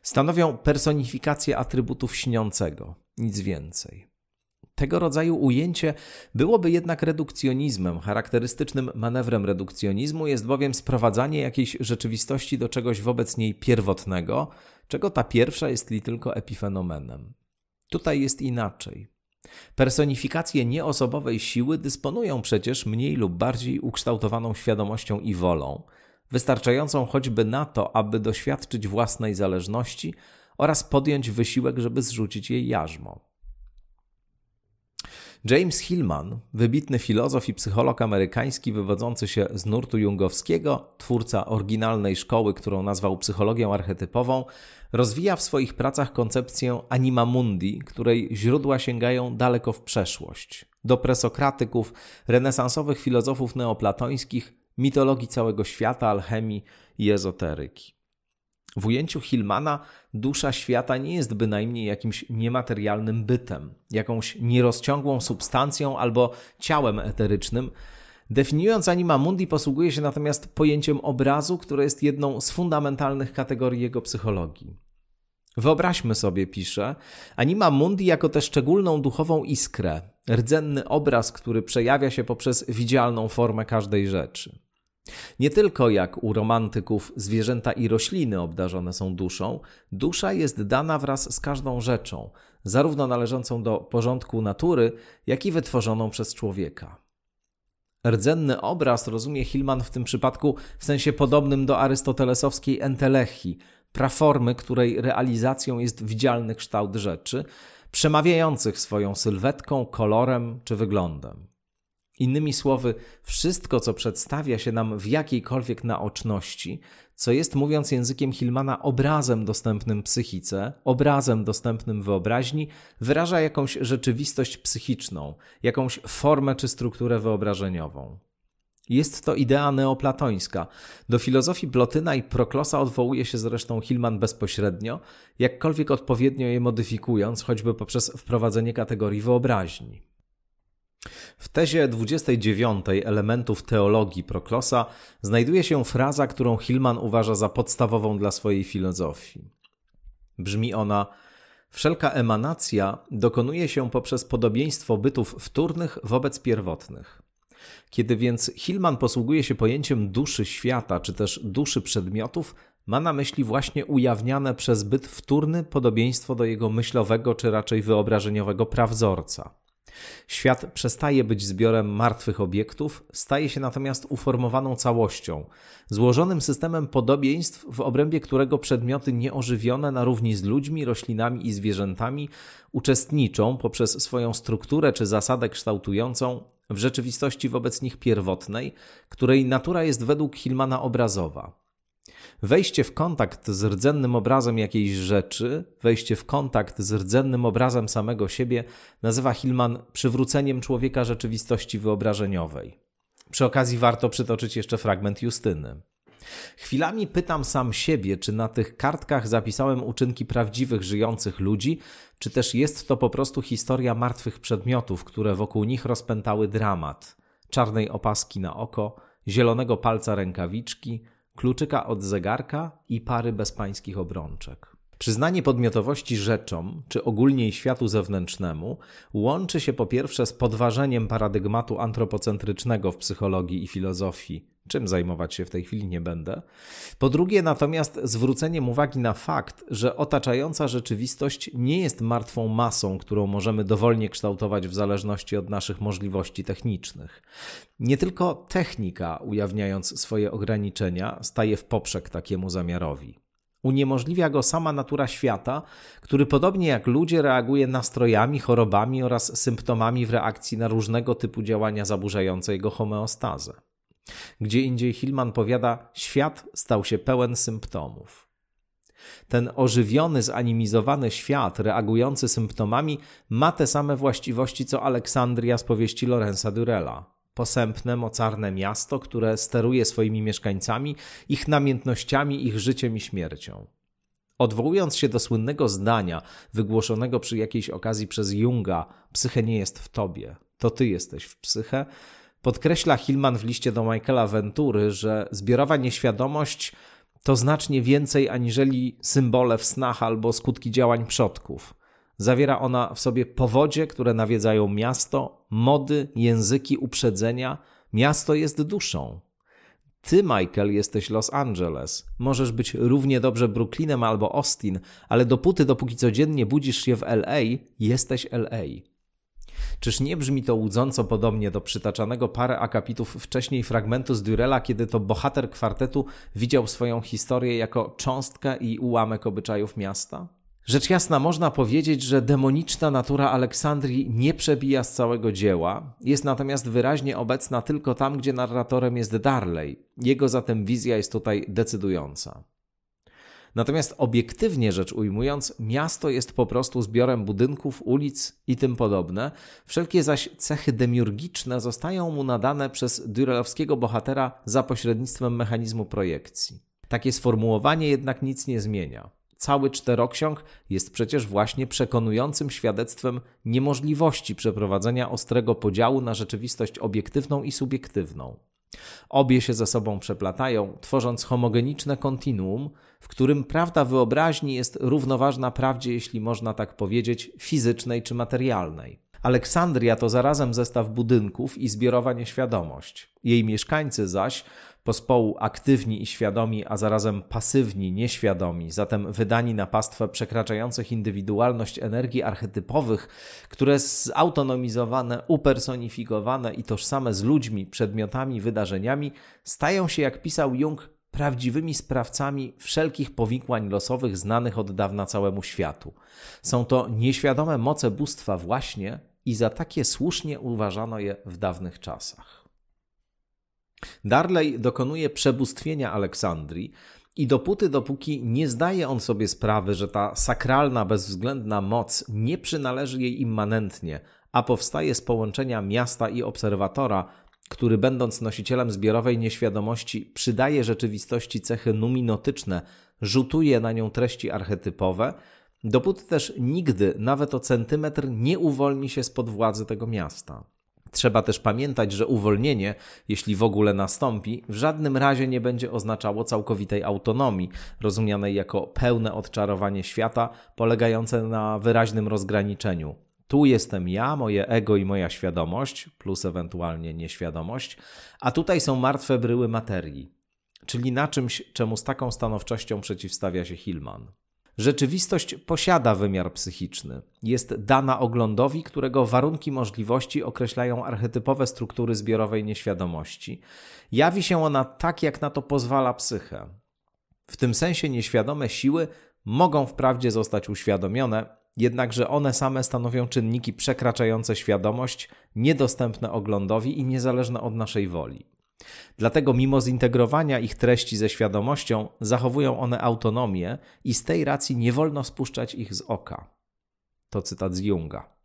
[0.02, 4.15] Stanowią personifikację atrybutów śniącego, nic więcej.
[4.76, 5.94] Tego rodzaju ujęcie
[6.36, 8.00] byłoby jednak redukcjonizmem.
[8.00, 14.48] Charakterystycznym manewrem redukcjonizmu jest bowiem sprowadzanie jakiejś rzeczywistości do czegoś wobec niej pierwotnego,
[14.88, 17.34] czego ta pierwsza jest li tylko epifenomenem.
[17.90, 19.08] Tutaj jest inaczej.
[19.76, 25.84] Personifikacje nieosobowej siły dysponują przecież mniej lub bardziej ukształtowaną świadomością i wolą,
[26.32, 30.14] wystarczającą choćby na to, aby doświadczyć własnej zależności
[30.58, 33.35] oraz podjąć wysiłek, żeby zrzucić jej jarzmo.
[35.50, 42.54] James Hillman, wybitny filozof i psycholog amerykański wywodzący się z nurtu jungowskiego, twórca oryginalnej szkoły,
[42.54, 44.46] którą nazwał psychologią archetypową,
[44.94, 51.94] rozwija w swoich pracach koncepcję anima mundi, której źródła sięgają daleko w przeszłość, do presokratyków,
[52.28, 56.64] renesansowych filozofów neoplatońskich, mitologii całego świata, alchemii
[56.98, 57.95] i ezoteryki.
[58.76, 59.80] W ujęciu Hillmana
[60.14, 67.72] dusza świata nie jest bynajmniej jakimś niematerialnym bytem, jakąś nierozciągłą substancją albo ciałem eterycznym.
[68.30, 74.02] Definiując Anima Mundi, posługuje się natomiast pojęciem obrazu, które jest jedną z fundamentalnych kategorii jego
[74.02, 74.78] psychologii.
[75.58, 76.96] Wyobraźmy sobie, pisze,
[77.36, 83.66] Anima Mundi jako tę szczególną duchową iskrę, rdzenny obraz, który przejawia się poprzez widzialną formę
[83.66, 84.65] każdej rzeczy.
[85.40, 89.60] Nie tylko jak u romantyków zwierzęta i rośliny obdarzone są duszą,
[89.92, 92.30] dusza jest dana wraz z każdą rzeczą,
[92.64, 94.92] zarówno należącą do porządku natury,
[95.28, 97.06] jak i wytworzoną przez człowieka.
[98.08, 103.58] Rdzenny obraz rozumie Hillman w tym przypadku w sensie podobnym do arystotelesowskiej entelechii,
[103.92, 107.46] praformy, której realizacją jest widzialny kształt rzeczy,
[107.92, 111.55] przemawiających swoją sylwetką, kolorem czy wyglądem.
[112.20, 116.80] Innymi słowy, wszystko, co przedstawia się nam w jakiejkolwiek naoczności,
[117.16, 122.68] co jest, mówiąc językiem Hillmana, obrazem dostępnym psychice, obrazem dostępnym wyobraźni,
[123.02, 128.18] wyraża jakąś rzeczywistość psychiczną, jakąś formę czy strukturę wyobrażeniową.
[128.90, 130.68] Jest to idea neoplatońska.
[131.10, 135.00] Do filozofii Plotyna i Proklosa odwołuje się zresztą Hillman bezpośrednio,
[135.40, 140.02] jakkolwiek odpowiednio je modyfikując, choćby poprzez wprowadzenie kategorii wyobraźni.
[141.38, 144.86] W tezie 29 elementów teologii Proklosa
[145.22, 149.50] znajduje się fraza, którą Hillman uważa za podstawową dla swojej filozofii.
[150.40, 151.08] Brzmi ona:
[151.70, 157.22] Wszelka emanacja dokonuje się poprzez podobieństwo bytów wtórnych wobec pierwotnych.
[157.90, 163.44] Kiedy więc Hillman posługuje się pojęciem duszy świata, czy też duszy przedmiotów, ma na myśli
[163.44, 169.65] właśnie ujawniane przez byt wtórny podobieństwo do jego myślowego, czy raczej wyobrażeniowego prawzorca.
[170.28, 175.46] Świat przestaje być zbiorem martwych obiektów, staje się natomiast uformowaną całością,
[175.90, 182.30] złożonym systemem podobieństw, w obrębie którego przedmioty nieożywione na równi z ludźmi, roślinami i zwierzętami
[182.72, 188.74] uczestniczą poprzez swoją strukturę czy zasadę kształtującą w rzeczywistości wobec nich pierwotnej,
[189.10, 191.65] której natura jest według Hillmana obrazowa.
[192.44, 198.28] Wejście w kontakt z rdzennym obrazem jakiejś rzeczy, wejście w kontakt z rdzennym obrazem samego
[198.28, 198.64] siebie
[199.04, 202.80] nazywa Hillman przywróceniem człowieka rzeczywistości wyobrażeniowej.
[203.32, 205.82] Przy okazji warto przytoczyć jeszcze fragment Justyny.
[206.58, 211.80] Chwilami pytam sam siebie, czy na tych kartkach zapisałem uczynki prawdziwych, żyjących ludzi,
[212.20, 217.18] czy też jest to po prostu historia martwych przedmiotów, które wokół nich rozpętały dramat
[217.50, 218.96] czarnej opaski na oko,
[219.28, 221.04] zielonego palca rękawiczki,
[221.36, 224.75] kluczyka od zegarka i pary bezpańskich obrączek.
[224.98, 228.78] Przyznanie podmiotowości rzeczom, czy ogólnie światu zewnętrznemu,
[229.14, 235.46] łączy się po pierwsze z podważeniem paradygmatu antropocentrycznego w psychologii i filozofii, czym zajmować się
[235.46, 236.42] w tej chwili nie będę.
[237.00, 243.28] Po drugie, natomiast zwróceniem uwagi na fakt, że otaczająca rzeczywistość nie jest martwą masą, którą
[243.28, 247.22] możemy dowolnie kształtować w zależności od naszych możliwości technicznych.
[247.80, 253.25] Nie tylko technika, ujawniając swoje ograniczenia, staje w poprzek takiemu zamiarowi.
[253.66, 255.62] Uniemożliwia go sama natura świata,
[256.02, 261.86] który podobnie jak ludzie reaguje nastrojami, chorobami oraz symptomami w reakcji na różnego typu działania
[261.86, 263.54] zaburzające jego homeostazę.
[264.42, 268.30] Gdzie indziej Hillman powiada: Świat stał się pełen symptomów.
[269.28, 273.00] Ten ożywiony, zanimizowany świat, reagujący symptomami,
[273.30, 277.15] ma te same właściwości co Aleksandria z powieści Lorenza Durella.
[277.36, 280.96] Posępne, mocarne miasto, które steruje swoimi mieszkańcami,
[281.30, 283.68] ich namiętnościami, ich życiem i śmiercią.
[284.38, 286.22] Odwołując się do słynnego zdania,
[286.54, 291.38] wygłoszonego przy jakiejś okazji przez Junga: Psyche nie jest w tobie, to ty jesteś w
[291.38, 291.86] psyche,
[292.46, 296.72] Podkreśla Hillman w liście do Michaela Ventury, że zbiorowa nieświadomość
[297.24, 301.74] to znacznie więcej aniżeli symbole w snach albo skutki działań przodków.
[302.18, 307.58] Zawiera ona w sobie powodzie, które nawiedzają miasto, mody, języki, uprzedzenia.
[307.94, 309.20] Miasto jest duszą.
[310.02, 312.06] Ty, Michael, jesteś Los Angeles.
[312.20, 317.40] Możesz być równie dobrze Brooklynem albo Austin, ale dopóty, dopóki codziennie budzisz się w LA,
[317.80, 318.62] jesteś LA.
[319.80, 324.88] Czyż nie brzmi to łudząco podobnie do przytaczanego parę akapitów wcześniej fragmentu z Durella, kiedy
[324.88, 330.28] to bohater kwartetu widział swoją historię jako cząstkę i ułamek obyczajów miasta?
[330.66, 336.70] Rzecz jasna, można powiedzieć, że demoniczna natura Aleksandrii nie przebija z całego dzieła, jest natomiast
[336.70, 339.80] wyraźnie obecna tylko tam, gdzie narratorem jest Darley.
[339.98, 342.44] Jego zatem wizja jest tutaj decydująca.
[343.56, 349.32] Natomiast obiektywnie rzecz ujmując, miasto jest po prostu zbiorem budynków, ulic i tym podobne.
[349.66, 356.60] Wszelkie zaś cechy demiurgiczne zostają mu nadane przez dürelowskiego bohatera za pośrednictwem mechanizmu projekcji.
[356.88, 359.10] Takie sformułowanie jednak nic nie zmienia.
[359.46, 367.52] Cały czteroksiąg jest przecież właśnie przekonującym świadectwem niemożliwości przeprowadzenia ostrego podziału na rzeczywistość obiektywną i
[367.52, 368.36] subiektywną.
[369.10, 375.94] Obie się ze sobą przeplatają, tworząc homogeniczne kontinuum, w którym prawda wyobraźni jest równoważna prawdzie,
[375.94, 379.00] jeśli można tak powiedzieć, fizycznej czy materialnej.
[379.22, 383.14] Aleksandria to zarazem zestaw budynków i zbiorowa nieświadomość.
[383.24, 384.44] Jej mieszkańcy zaś
[384.86, 392.24] pospołu aktywni i świadomi, a zarazem pasywni, nieświadomi, zatem wydani na pastwę przekraczających indywidualność energii
[392.24, 393.08] archetypowych,
[393.50, 399.12] które zautonomizowane, upersonifikowane i tożsame z ludźmi, przedmiotami, wydarzeniami,
[399.44, 405.94] stają się, jak pisał Jung, prawdziwymi sprawcami wszelkich powikłań losowych znanych od dawna całemu światu.
[406.42, 412.35] Są to nieświadome moce bóstwa właśnie i za takie słusznie uważano je w dawnych czasach.
[414.06, 416.72] Darley dokonuje przebóstwienia Aleksandrii
[417.18, 423.02] i dopóty, dopóki nie zdaje on sobie sprawy, że ta sakralna, bezwzględna moc nie przynależy
[423.02, 424.00] jej immanentnie,
[424.32, 427.10] a powstaje z połączenia miasta i obserwatora,
[427.50, 432.62] który będąc nosicielem zbiorowej nieświadomości przydaje rzeczywistości cechy numinotyczne,
[433.02, 435.14] rzutuje na nią treści archetypowe,
[435.64, 440.44] dopóty też nigdy, nawet o centymetr, nie uwolni się spod władzy tego miasta.
[440.96, 442.76] Trzeba też pamiętać, że uwolnienie,
[443.08, 447.50] jeśli w ogóle nastąpi, w żadnym razie nie będzie oznaczało całkowitej autonomii,
[447.82, 452.96] rozumianej jako pełne odczarowanie świata, polegające na wyraźnym rozgraniczeniu.
[453.28, 457.78] Tu jestem ja, moje ego i moja świadomość, plus ewentualnie nieświadomość,
[458.22, 460.12] a tutaj są martwe bryły materii,
[460.66, 464.08] czyli na czymś, czemu z taką stanowczością przeciwstawia się Hillman.
[464.58, 467.02] Rzeczywistość posiada wymiar psychiczny.
[467.24, 473.42] Jest dana oglądowi, którego warunki możliwości określają archetypowe struktury zbiorowej nieświadomości.
[473.92, 476.46] Jawi się ona tak, jak na to pozwala psyche.
[477.28, 478.88] W tym sensie nieświadome siły
[479.26, 481.26] mogą wprawdzie zostać uświadomione,
[481.58, 488.35] jednakże one same stanowią czynniki przekraczające świadomość, niedostępne oglądowi i niezależne od naszej woli.
[488.98, 494.74] Dlatego, mimo zintegrowania ich treści ze świadomością, zachowują one autonomię i z tej racji nie
[494.74, 496.30] wolno spuszczać ich z oka.
[497.10, 498.16] To cytat z Junga.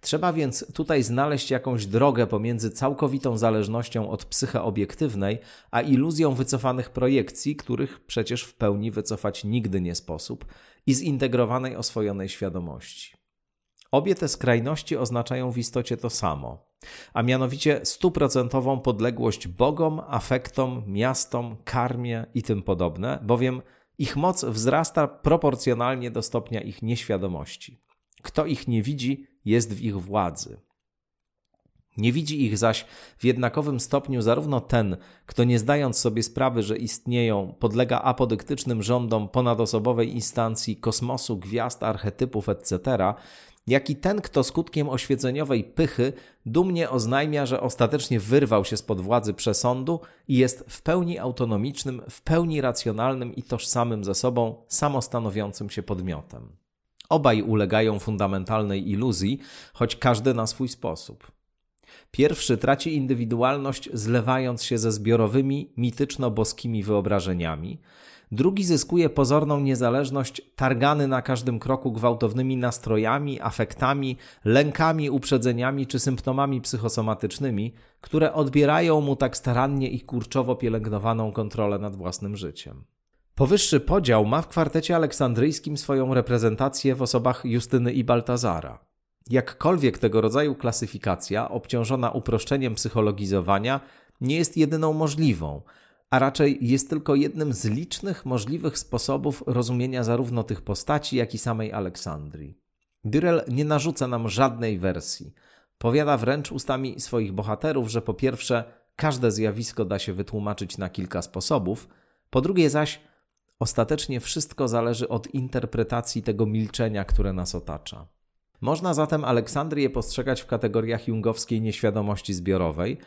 [0.00, 5.38] Trzeba więc tutaj znaleźć jakąś drogę pomiędzy całkowitą zależnością od psyche obiektywnej,
[5.70, 10.44] a iluzją wycofanych projekcji, których przecież w pełni wycofać nigdy nie sposób,
[10.86, 13.16] i zintegrowanej oswojonej świadomości.
[13.92, 16.69] Obie te skrajności oznaczają w istocie to samo,
[17.14, 23.62] a mianowicie stuprocentową podległość bogom, afektom, miastom, karmie i tym podobne, bowiem
[23.98, 27.80] ich moc wzrasta proporcjonalnie do stopnia ich nieświadomości.
[28.22, 30.60] Kto ich nie widzi, jest w ich władzy.
[31.96, 32.86] Nie widzi ich zaś
[33.18, 39.28] w jednakowym stopniu zarówno ten, kto nie zdając sobie sprawy, że istnieją, podlega apodyktycznym rządom
[39.28, 42.80] ponadosobowej instancji kosmosu, gwiazd, archetypów, etc.,
[43.70, 46.12] jak i ten, kto skutkiem oświeceniowej pychy
[46.46, 52.22] dumnie oznajmia, że ostatecznie wyrwał się spod władzy przesądu i jest w pełni autonomicznym, w
[52.22, 56.48] pełni racjonalnym i tożsamym ze sobą, samostanowiącym się podmiotem.
[57.08, 59.38] Obaj ulegają fundamentalnej iluzji,
[59.72, 61.32] choć każdy na swój sposób.
[62.10, 67.80] Pierwszy traci indywidualność, zlewając się ze zbiorowymi, mityczno-boskimi wyobrażeniami,
[68.32, 76.60] Drugi zyskuje pozorną niezależność, targany na każdym kroku gwałtownymi nastrojami, afektami, lękami, uprzedzeniami czy symptomami
[76.60, 82.84] psychosomatycznymi, które odbierają mu tak starannie i kurczowo pielęgnowaną kontrolę nad własnym życiem.
[83.34, 88.78] Powyższy podział ma w kwartecie aleksandryjskim swoją reprezentację w osobach Justyny i Baltazara.
[89.30, 93.80] Jakkolwiek tego rodzaju klasyfikacja, obciążona uproszczeniem psychologizowania,
[94.20, 95.62] nie jest jedyną możliwą,
[96.10, 101.38] a raczej jest tylko jednym z licznych możliwych sposobów rozumienia zarówno tych postaci, jak i
[101.38, 102.58] samej Aleksandrii.
[103.04, 105.34] Dyrel nie narzuca nam żadnej wersji.
[105.78, 108.64] Powiada wręcz ustami swoich bohaterów, że po pierwsze,
[108.96, 111.88] każde zjawisko da się wytłumaczyć na kilka sposobów,
[112.30, 113.00] po drugie zaś,
[113.58, 118.06] ostatecznie wszystko zależy od interpretacji tego milczenia, które nas otacza.
[118.60, 122.98] Można zatem Aleksandrię postrzegać w kategoriach jungowskiej nieświadomości zbiorowej,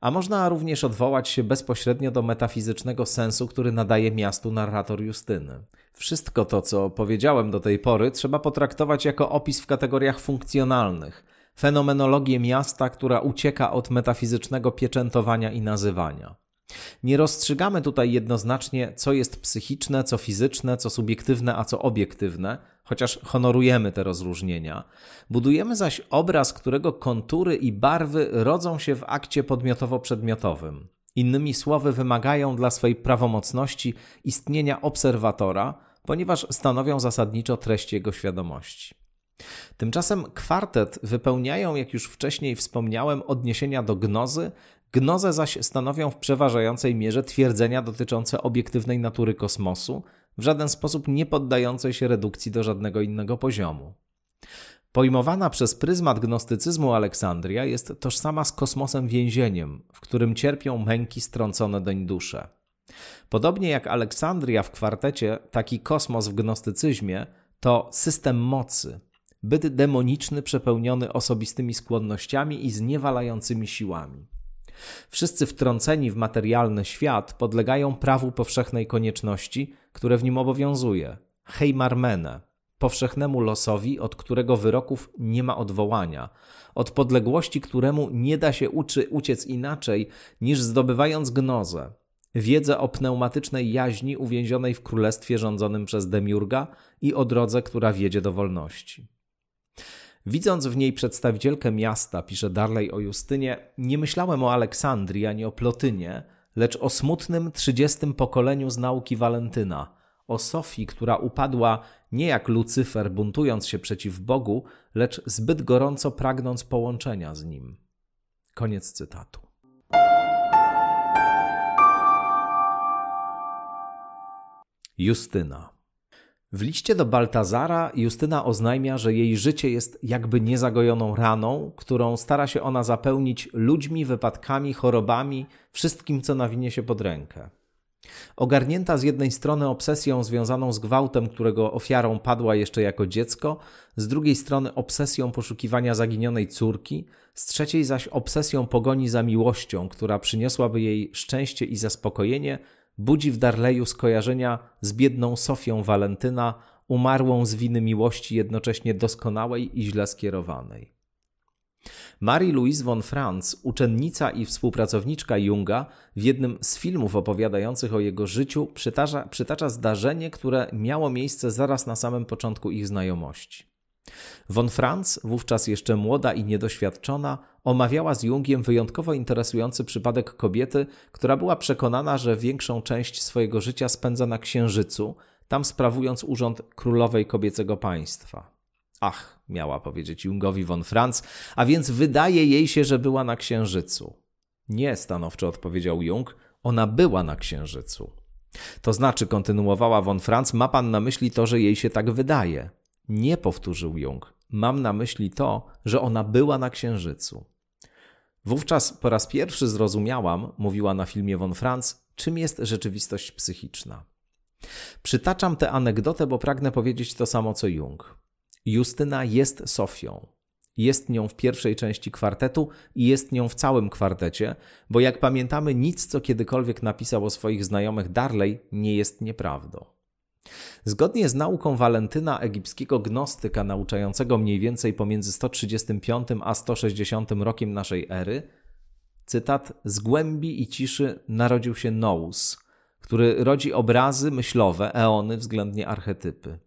[0.00, 5.60] a można również odwołać się bezpośrednio do metafizycznego sensu, który nadaje miastu narrator Justyny.
[5.92, 11.24] Wszystko to, co powiedziałem do tej pory, trzeba potraktować jako opis w kategoriach funkcjonalnych,
[11.58, 16.34] fenomenologię miasta, która ucieka od metafizycznego pieczętowania i nazywania.
[17.02, 22.58] Nie rozstrzygamy tutaj jednoznacznie, co jest psychiczne, co fizyczne, co subiektywne, a co obiektywne,
[22.90, 24.84] chociaż honorujemy te rozróżnienia.
[25.30, 30.86] Budujemy zaś obraz, którego kontury i barwy rodzą się w akcie podmiotowo-przedmiotowym.
[31.16, 38.94] Innymi słowy, wymagają dla swej prawomocności istnienia obserwatora, ponieważ stanowią zasadniczo treść jego świadomości.
[39.76, 44.50] Tymczasem kwartet wypełniają, jak już wcześniej wspomniałem, odniesienia do gnozy,
[44.92, 50.02] gnozę zaś stanowią w przeważającej mierze twierdzenia dotyczące obiektywnej natury kosmosu,
[50.40, 53.94] w żaden sposób nie poddającej się redukcji do żadnego innego poziomu.
[54.92, 61.80] Pojmowana przez pryzmat gnostycyzmu Aleksandria jest tożsama z kosmosem więzieniem, w którym cierpią męki strącone
[61.80, 62.48] doń dusze.
[63.28, 67.26] Podobnie jak Aleksandria w kwartecie, taki kosmos w gnostycyzmie
[67.60, 69.00] to system mocy,
[69.42, 74.26] byt demoniczny przepełniony osobistymi skłonnościami i zniewalającymi siłami.
[75.08, 82.40] Wszyscy wtrąceni w materialny świat podlegają prawu powszechnej konieczności, które w nim obowiązuje heimarmene,
[82.78, 86.28] powszechnemu losowi, od którego wyroków nie ma odwołania,
[86.74, 90.08] od podległości, któremu nie da się uczy, uciec inaczej
[90.40, 91.92] niż zdobywając gnozę,
[92.34, 96.66] wiedzę o pneumatycznej jaźni uwięzionej w królestwie rządzonym przez Demiurga
[97.02, 99.06] i o drodze, która wiedzie do wolności.
[100.30, 105.52] Widząc w niej przedstawicielkę miasta, pisze Darley o Justynie, nie myślałem o Aleksandrii ani o
[105.52, 106.22] Plotynie,
[106.56, 109.96] lecz o smutnym trzydziestym pokoleniu z nauki Walentyna,
[110.28, 114.64] o Sofii, która upadła nie jak Lucyfer buntując się przeciw Bogu,
[114.94, 117.76] lecz zbyt gorąco pragnąc połączenia z Nim.
[118.54, 119.40] Koniec cytatu.
[124.98, 125.79] Justyna.
[126.52, 132.46] W liście do Baltazara Justyna oznajmia, że jej życie jest jakby niezagojoną raną, którą stara
[132.46, 137.50] się ona zapełnić ludźmi, wypadkami, chorobami, wszystkim, co nawinie się pod rękę.
[138.36, 143.58] Ogarnięta z jednej strony obsesją związaną z gwałtem, którego ofiarą padła jeszcze jako dziecko,
[143.96, 150.18] z drugiej strony obsesją poszukiwania zaginionej córki, z trzeciej zaś obsesją pogoni za miłością, która
[150.18, 152.58] przyniosłaby jej szczęście i zaspokojenie,
[153.00, 156.54] budzi w Darleju skojarzenia z biedną Sofią Walentyna,
[156.88, 160.92] umarłą z winy miłości jednocześnie doskonałej i źle skierowanej.
[162.20, 165.86] Marie-Louise von Franz, uczennica i współpracowniczka Junga,
[166.16, 171.86] w jednym z filmów opowiadających o jego życiu przytacza, przytacza zdarzenie, które miało miejsce zaraz
[171.86, 173.70] na samym początku ich znajomości.
[174.48, 181.36] Von Franz, wówczas jeszcze młoda i niedoświadczona, omawiała z Jungiem wyjątkowo interesujący przypadek kobiety, która
[181.36, 185.14] była przekonana, że większą część swojego życia spędza na Księżycu,
[185.48, 188.50] tam sprawując urząd królowej kobiecego państwa.
[189.00, 191.22] Ach, miała powiedzieć Jungowi von Franz,
[191.56, 194.14] a więc wydaje jej się, że była na Księżycu.
[194.68, 198.10] Nie, stanowczo odpowiedział Jung, ona była na Księżycu.
[198.82, 202.70] To znaczy, kontynuowała von Franz, ma pan na myśli to, że jej się tak wydaje.
[203.08, 204.34] Nie powtórzył Jung.
[204.50, 207.44] Mam na myśli to, że ona była na Księżycu.
[208.44, 214.04] Wówczas po raz pierwszy zrozumiałam, mówiła na filmie von Franz, czym jest rzeczywistość psychiczna.
[215.02, 218.18] Przytaczam tę anegdotę, bo pragnę powiedzieć to samo co Jung.
[218.66, 220.26] Justyna jest Sofią.
[220.76, 224.56] Jest nią w pierwszej części kwartetu i jest nią w całym kwartecie,
[224.90, 229.99] bo jak pamiętamy, nic, co kiedykolwiek napisał o swoich znajomych Darley, nie jest nieprawdą.
[230.84, 238.06] Zgodnie z nauką Walentyna, egipskiego gnostyka nauczającego mniej więcej pomiędzy 135 a 160 rokiem naszej
[238.10, 238.42] ery,
[239.26, 242.58] cytat: Z głębi i ciszy narodził się Nous,
[243.00, 246.58] który rodzi obrazy myślowe, eony, względnie archetypy.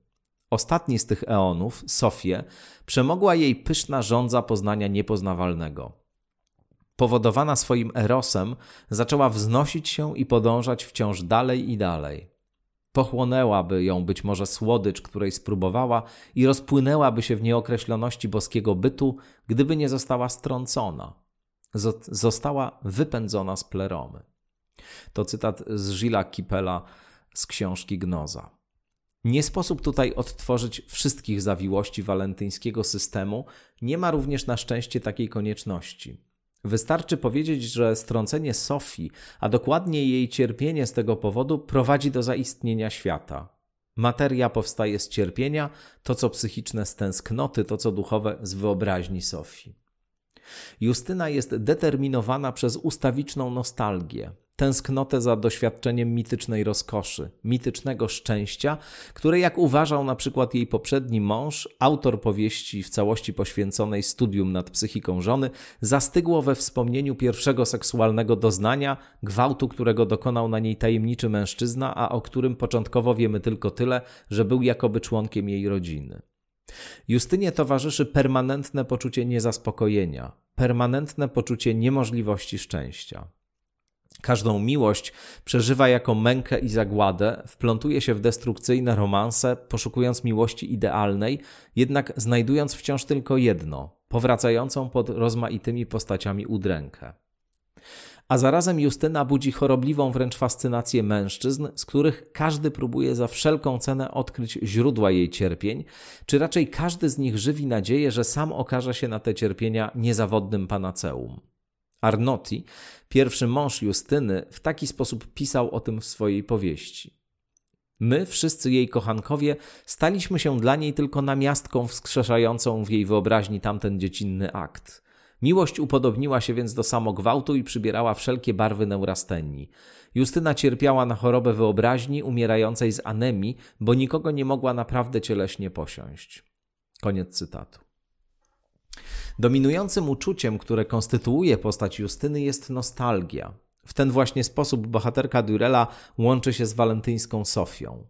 [0.50, 2.44] Ostatni z tych eonów, Sofię,
[2.86, 5.92] przemogła jej pyszna żądza poznania niepoznawalnego.
[6.96, 8.56] Powodowana swoim erosem,
[8.90, 12.33] zaczęła wznosić się i podążać wciąż dalej i dalej.
[12.93, 16.03] Pochłonęłaby ją być może słodycz, której spróbowała,
[16.36, 21.13] i rozpłynęłaby się w nieokreśloności boskiego bytu, gdyby nie została strącona.
[22.08, 24.23] Została wypędzona z pleromy.
[25.13, 26.82] To cytat z Gilles Kipela
[27.34, 28.49] z książki Gnoza.
[29.23, 33.45] Nie sposób tutaj odtworzyć wszystkich zawiłości walentyńskiego systemu,
[33.82, 36.33] nie ma również na szczęście takiej konieczności.
[36.63, 42.90] Wystarczy powiedzieć, że strącenie Sofii, a dokładnie jej cierpienie z tego powodu, prowadzi do zaistnienia
[42.90, 43.50] świata.
[43.96, 45.69] Materia powstaje z cierpienia,
[46.04, 49.75] to co psychiczne z tęsknoty, to co duchowe z wyobraźni Sofii.
[50.81, 58.77] Justyna jest determinowana przez ustawiczną nostalgię, tęsknotę za doświadczeniem mitycznej rozkoszy, mitycznego szczęścia,
[59.13, 64.69] które, jak uważał na przykład jej poprzedni mąż, autor powieści w całości poświęconej studium nad
[64.69, 65.49] psychiką żony,
[65.81, 72.21] zastygło we wspomnieniu pierwszego seksualnego doznania, gwałtu, którego dokonał na niej tajemniczy mężczyzna, a o
[72.21, 76.21] którym początkowo wiemy tylko tyle, że był jakoby członkiem jej rodziny.
[77.08, 83.27] Justynie towarzyszy permanentne poczucie niezaspokojenia, permanentne poczucie niemożliwości szczęścia.
[84.21, 85.13] Każdą miłość
[85.45, 91.39] przeżywa jako mękę i zagładę, wplątuje się w destrukcyjne romanse, poszukując miłości idealnej,
[91.75, 97.13] jednak znajdując wciąż tylko jedno, powracającą pod rozmaitymi postaciami udrękę.
[98.27, 104.12] A zarazem Justyna budzi chorobliwą wręcz fascynację mężczyzn, z których każdy próbuje za wszelką cenę
[104.12, 105.83] odkryć źródła jej cierpień,
[106.25, 110.67] czy raczej każdy z nich żywi nadzieję, że sam okaże się na te cierpienia niezawodnym
[110.67, 111.52] panaceum.
[112.04, 112.65] Arnoti,
[113.10, 117.17] pierwszy mąż Justyny, w taki sposób pisał o tym w swojej powieści.
[117.99, 123.99] My, wszyscy jej kochankowie, staliśmy się dla niej tylko namiastką wskrzeszającą w jej wyobraźni tamten
[123.99, 125.04] dziecinny akt.
[125.41, 129.69] Miłość upodobniła się więc do samogwałtu i przybierała wszelkie barwy neurastenii.
[130.15, 136.43] Justyna cierpiała na chorobę wyobraźni, umierającej z anemii, bo nikogo nie mogła naprawdę cieleśnie posiąść.
[137.01, 137.83] Koniec cytatu.
[139.40, 143.54] Dominującym uczuciem, które konstytuuje postać Justyny, jest nostalgia.
[143.86, 148.04] W ten właśnie sposób bohaterka Durela łączy się z walentyńską Sofią.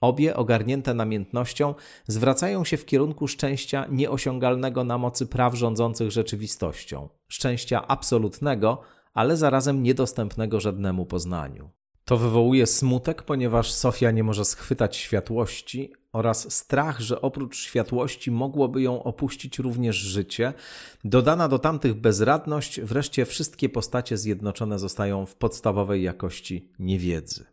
[0.00, 1.74] Obie, ogarnięte namiętnością,
[2.06, 8.80] zwracają się w kierunku szczęścia nieosiągalnego na mocy praw rządzących rzeczywistością, szczęścia absolutnego,
[9.14, 11.70] ale zarazem niedostępnego żadnemu poznaniu.
[12.04, 18.82] To wywołuje smutek, ponieważ Sofia nie może schwytać światłości oraz strach, że oprócz światłości mogłoby
[18.82, 20.52] ją opuścić również życie.
[21.04, 27.44] Dodana do tamtych bezradność, wreszcie wszystkie postacie zjednoczone zostają w podstawowej jakości niewiedzy.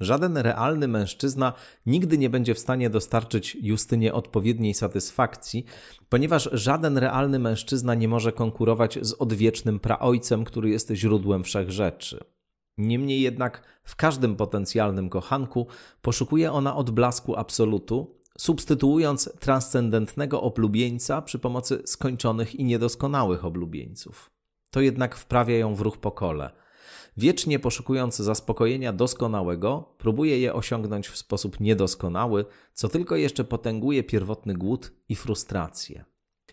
[0.00, 1.52] Żaden realny mężczyzna
[1.86, 5.64] nigdy nie będzie w stanie dostarczyć Justynie odpowiedniej satysfakcji,
[6.08, 12.33] ponieważ żaden realny mężczyzna nie może konkurować z odwiecznym praojcem, który jest źródłem wszechrzeczy.
[12.78, 15.66] Niemniej jednak w każdym potencjalnym kochanku
[16.02, 24.30] poszukuje ona odblasku absolutu, substytuując transcendentnego oblubieńca przy pomocy skończonych i niedoskonałych oblubieńców.
[24.70, 26.50] To jednak wprawia ją w ruch po kole.
[27.16, 34.54] Wiecznie poszukując zaspokojenia doskonałego, próbuje je osiągnąć w sposób niedoskonały, co tylko jeszcze potęguje pierwotny
[34.54, 36.04] głód i frustrację.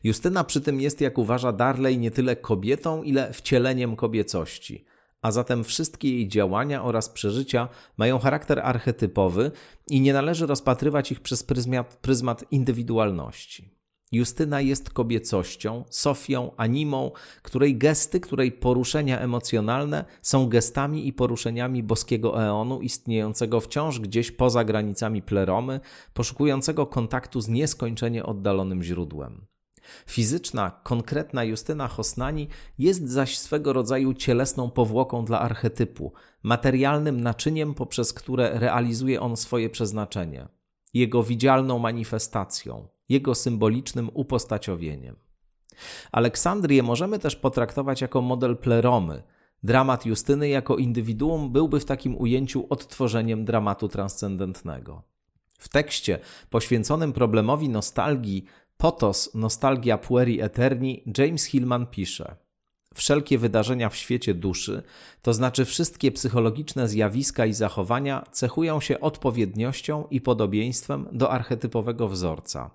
[0.03, 4.85] Justyna przy tym jest, jak uważa Darley, nie tyle kobietą, ile wcieleniem kobiecości–
[5.21, 9.51] a zatem wszystkie jej działania oraz przeżycia mają charakter archetypowy
[9.89, 11.45] i nie należy rozpatrywać ich przez
[12.01, 13.81] pryzmat, indywidualności.
[14.11, 17.11] Justyna jest kobiecością, Sofią, animą,
[17.41, 24.63] której gesty, której poruszenia emocjonalne są gestami i poruszeniami boskiego eonu istniejącego wciąż gdzieś poza
[24.63, 25.79] granicami pleromy,
[26.13, 29.50] poszukującego kontaktu z nieskończenie oddalonym źródłem.
[30.07, 36.13] Fizyczna, konkretna Justyna Hosnani jest zaś swego rodzaju cielesną powłoką dla archetypu,
[36.43, 40.47] materialnym naczyniem, poprzez które realizuje on swoje przeznaczenie,
[40.93, 45.15] jego widzialną manifestacją, jego symbolicznym upostaciowieniem.
[46.11, 49.23] Aleksandrię możemy też potraktować jako model pleromy.
[49.63, 55.03] Dramat Justyny jako indywiduum byłby w takim ujęciu odtworzeniem dramatu transcendentnego.
[55.59, 56.19] W tekście
[56.49, 58.45] poświęconym problemowi nostalgii
[58.81, 62.35] Potos Nostalgia Pueri Eterni James Hillman pisze
[62.93, 64.83] Wszelkie wydarzenia w świecie duszy,
[65.21, 72.71] to znaczy wszystkie psychologiczne zjawiska i zachowania, cechują się odpowiedniością i podobieństwem do archetypowego wzorca.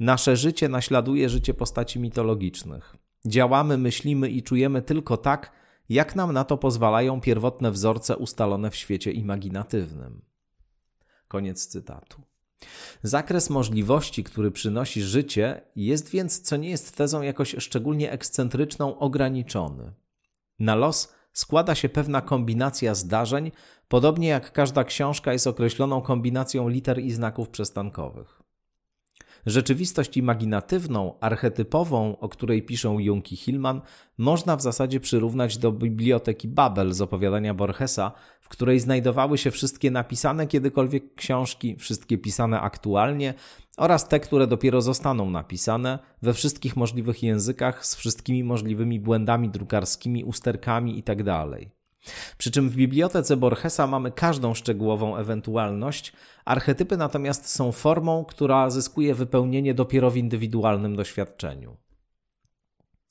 [0.00, 2.96] Nasze życie naśladuje życie postaci mitologicznych.
[3.26, 5.52] Działamy, myślimy i czujemy tylko tak,
[5.88, 10.22] jak nam na to pozwalają pierwotne wzorce ustalone w świecie imaginatywnym.
[11.28, 12.31] Koniec cytatu.
[13.02, 19.92] Zakres możliwości, który przynosi życie, jest więc, co nie jest tezą jakoś szczególnie ekscentryczną, ograniczony.
[20.58, 23.50] Na los składa się pewna kombinacja zdarzeń,
[23.88, 28.41] podobnie jak każda książka jest określoną kombinacją liter i znaków przestankowych.
[29.46, 33.80] Rzeczywistość imaginatywną, archetypową, o której piszą Jung i Hillman,
[34.18, 39.90] można w zasadzie przyrównać do biblioteki Babel z opowiadania Borgesa, w której znajdowały się wszystkie
[39.90, 43.34] napisane kiedykolwiek książki, wszystkie pisane aktualnie
[43.76, 50.24] oraz te, które dopiero zostaną napisane we wszystkich możliwych językach z wszystkimi możliwymi błędami drukarskimi,
[50.24, 51.46] usterkami itd.
[52.38, 56.12] Przy czym w bibliotece Borgesa mamy każdą szczegółową ewentualność,
[56.44, 61.76] archetypy natomiast są formą, która zyskuje wypełnienie dopiero w indywidualnym doświadczeniu.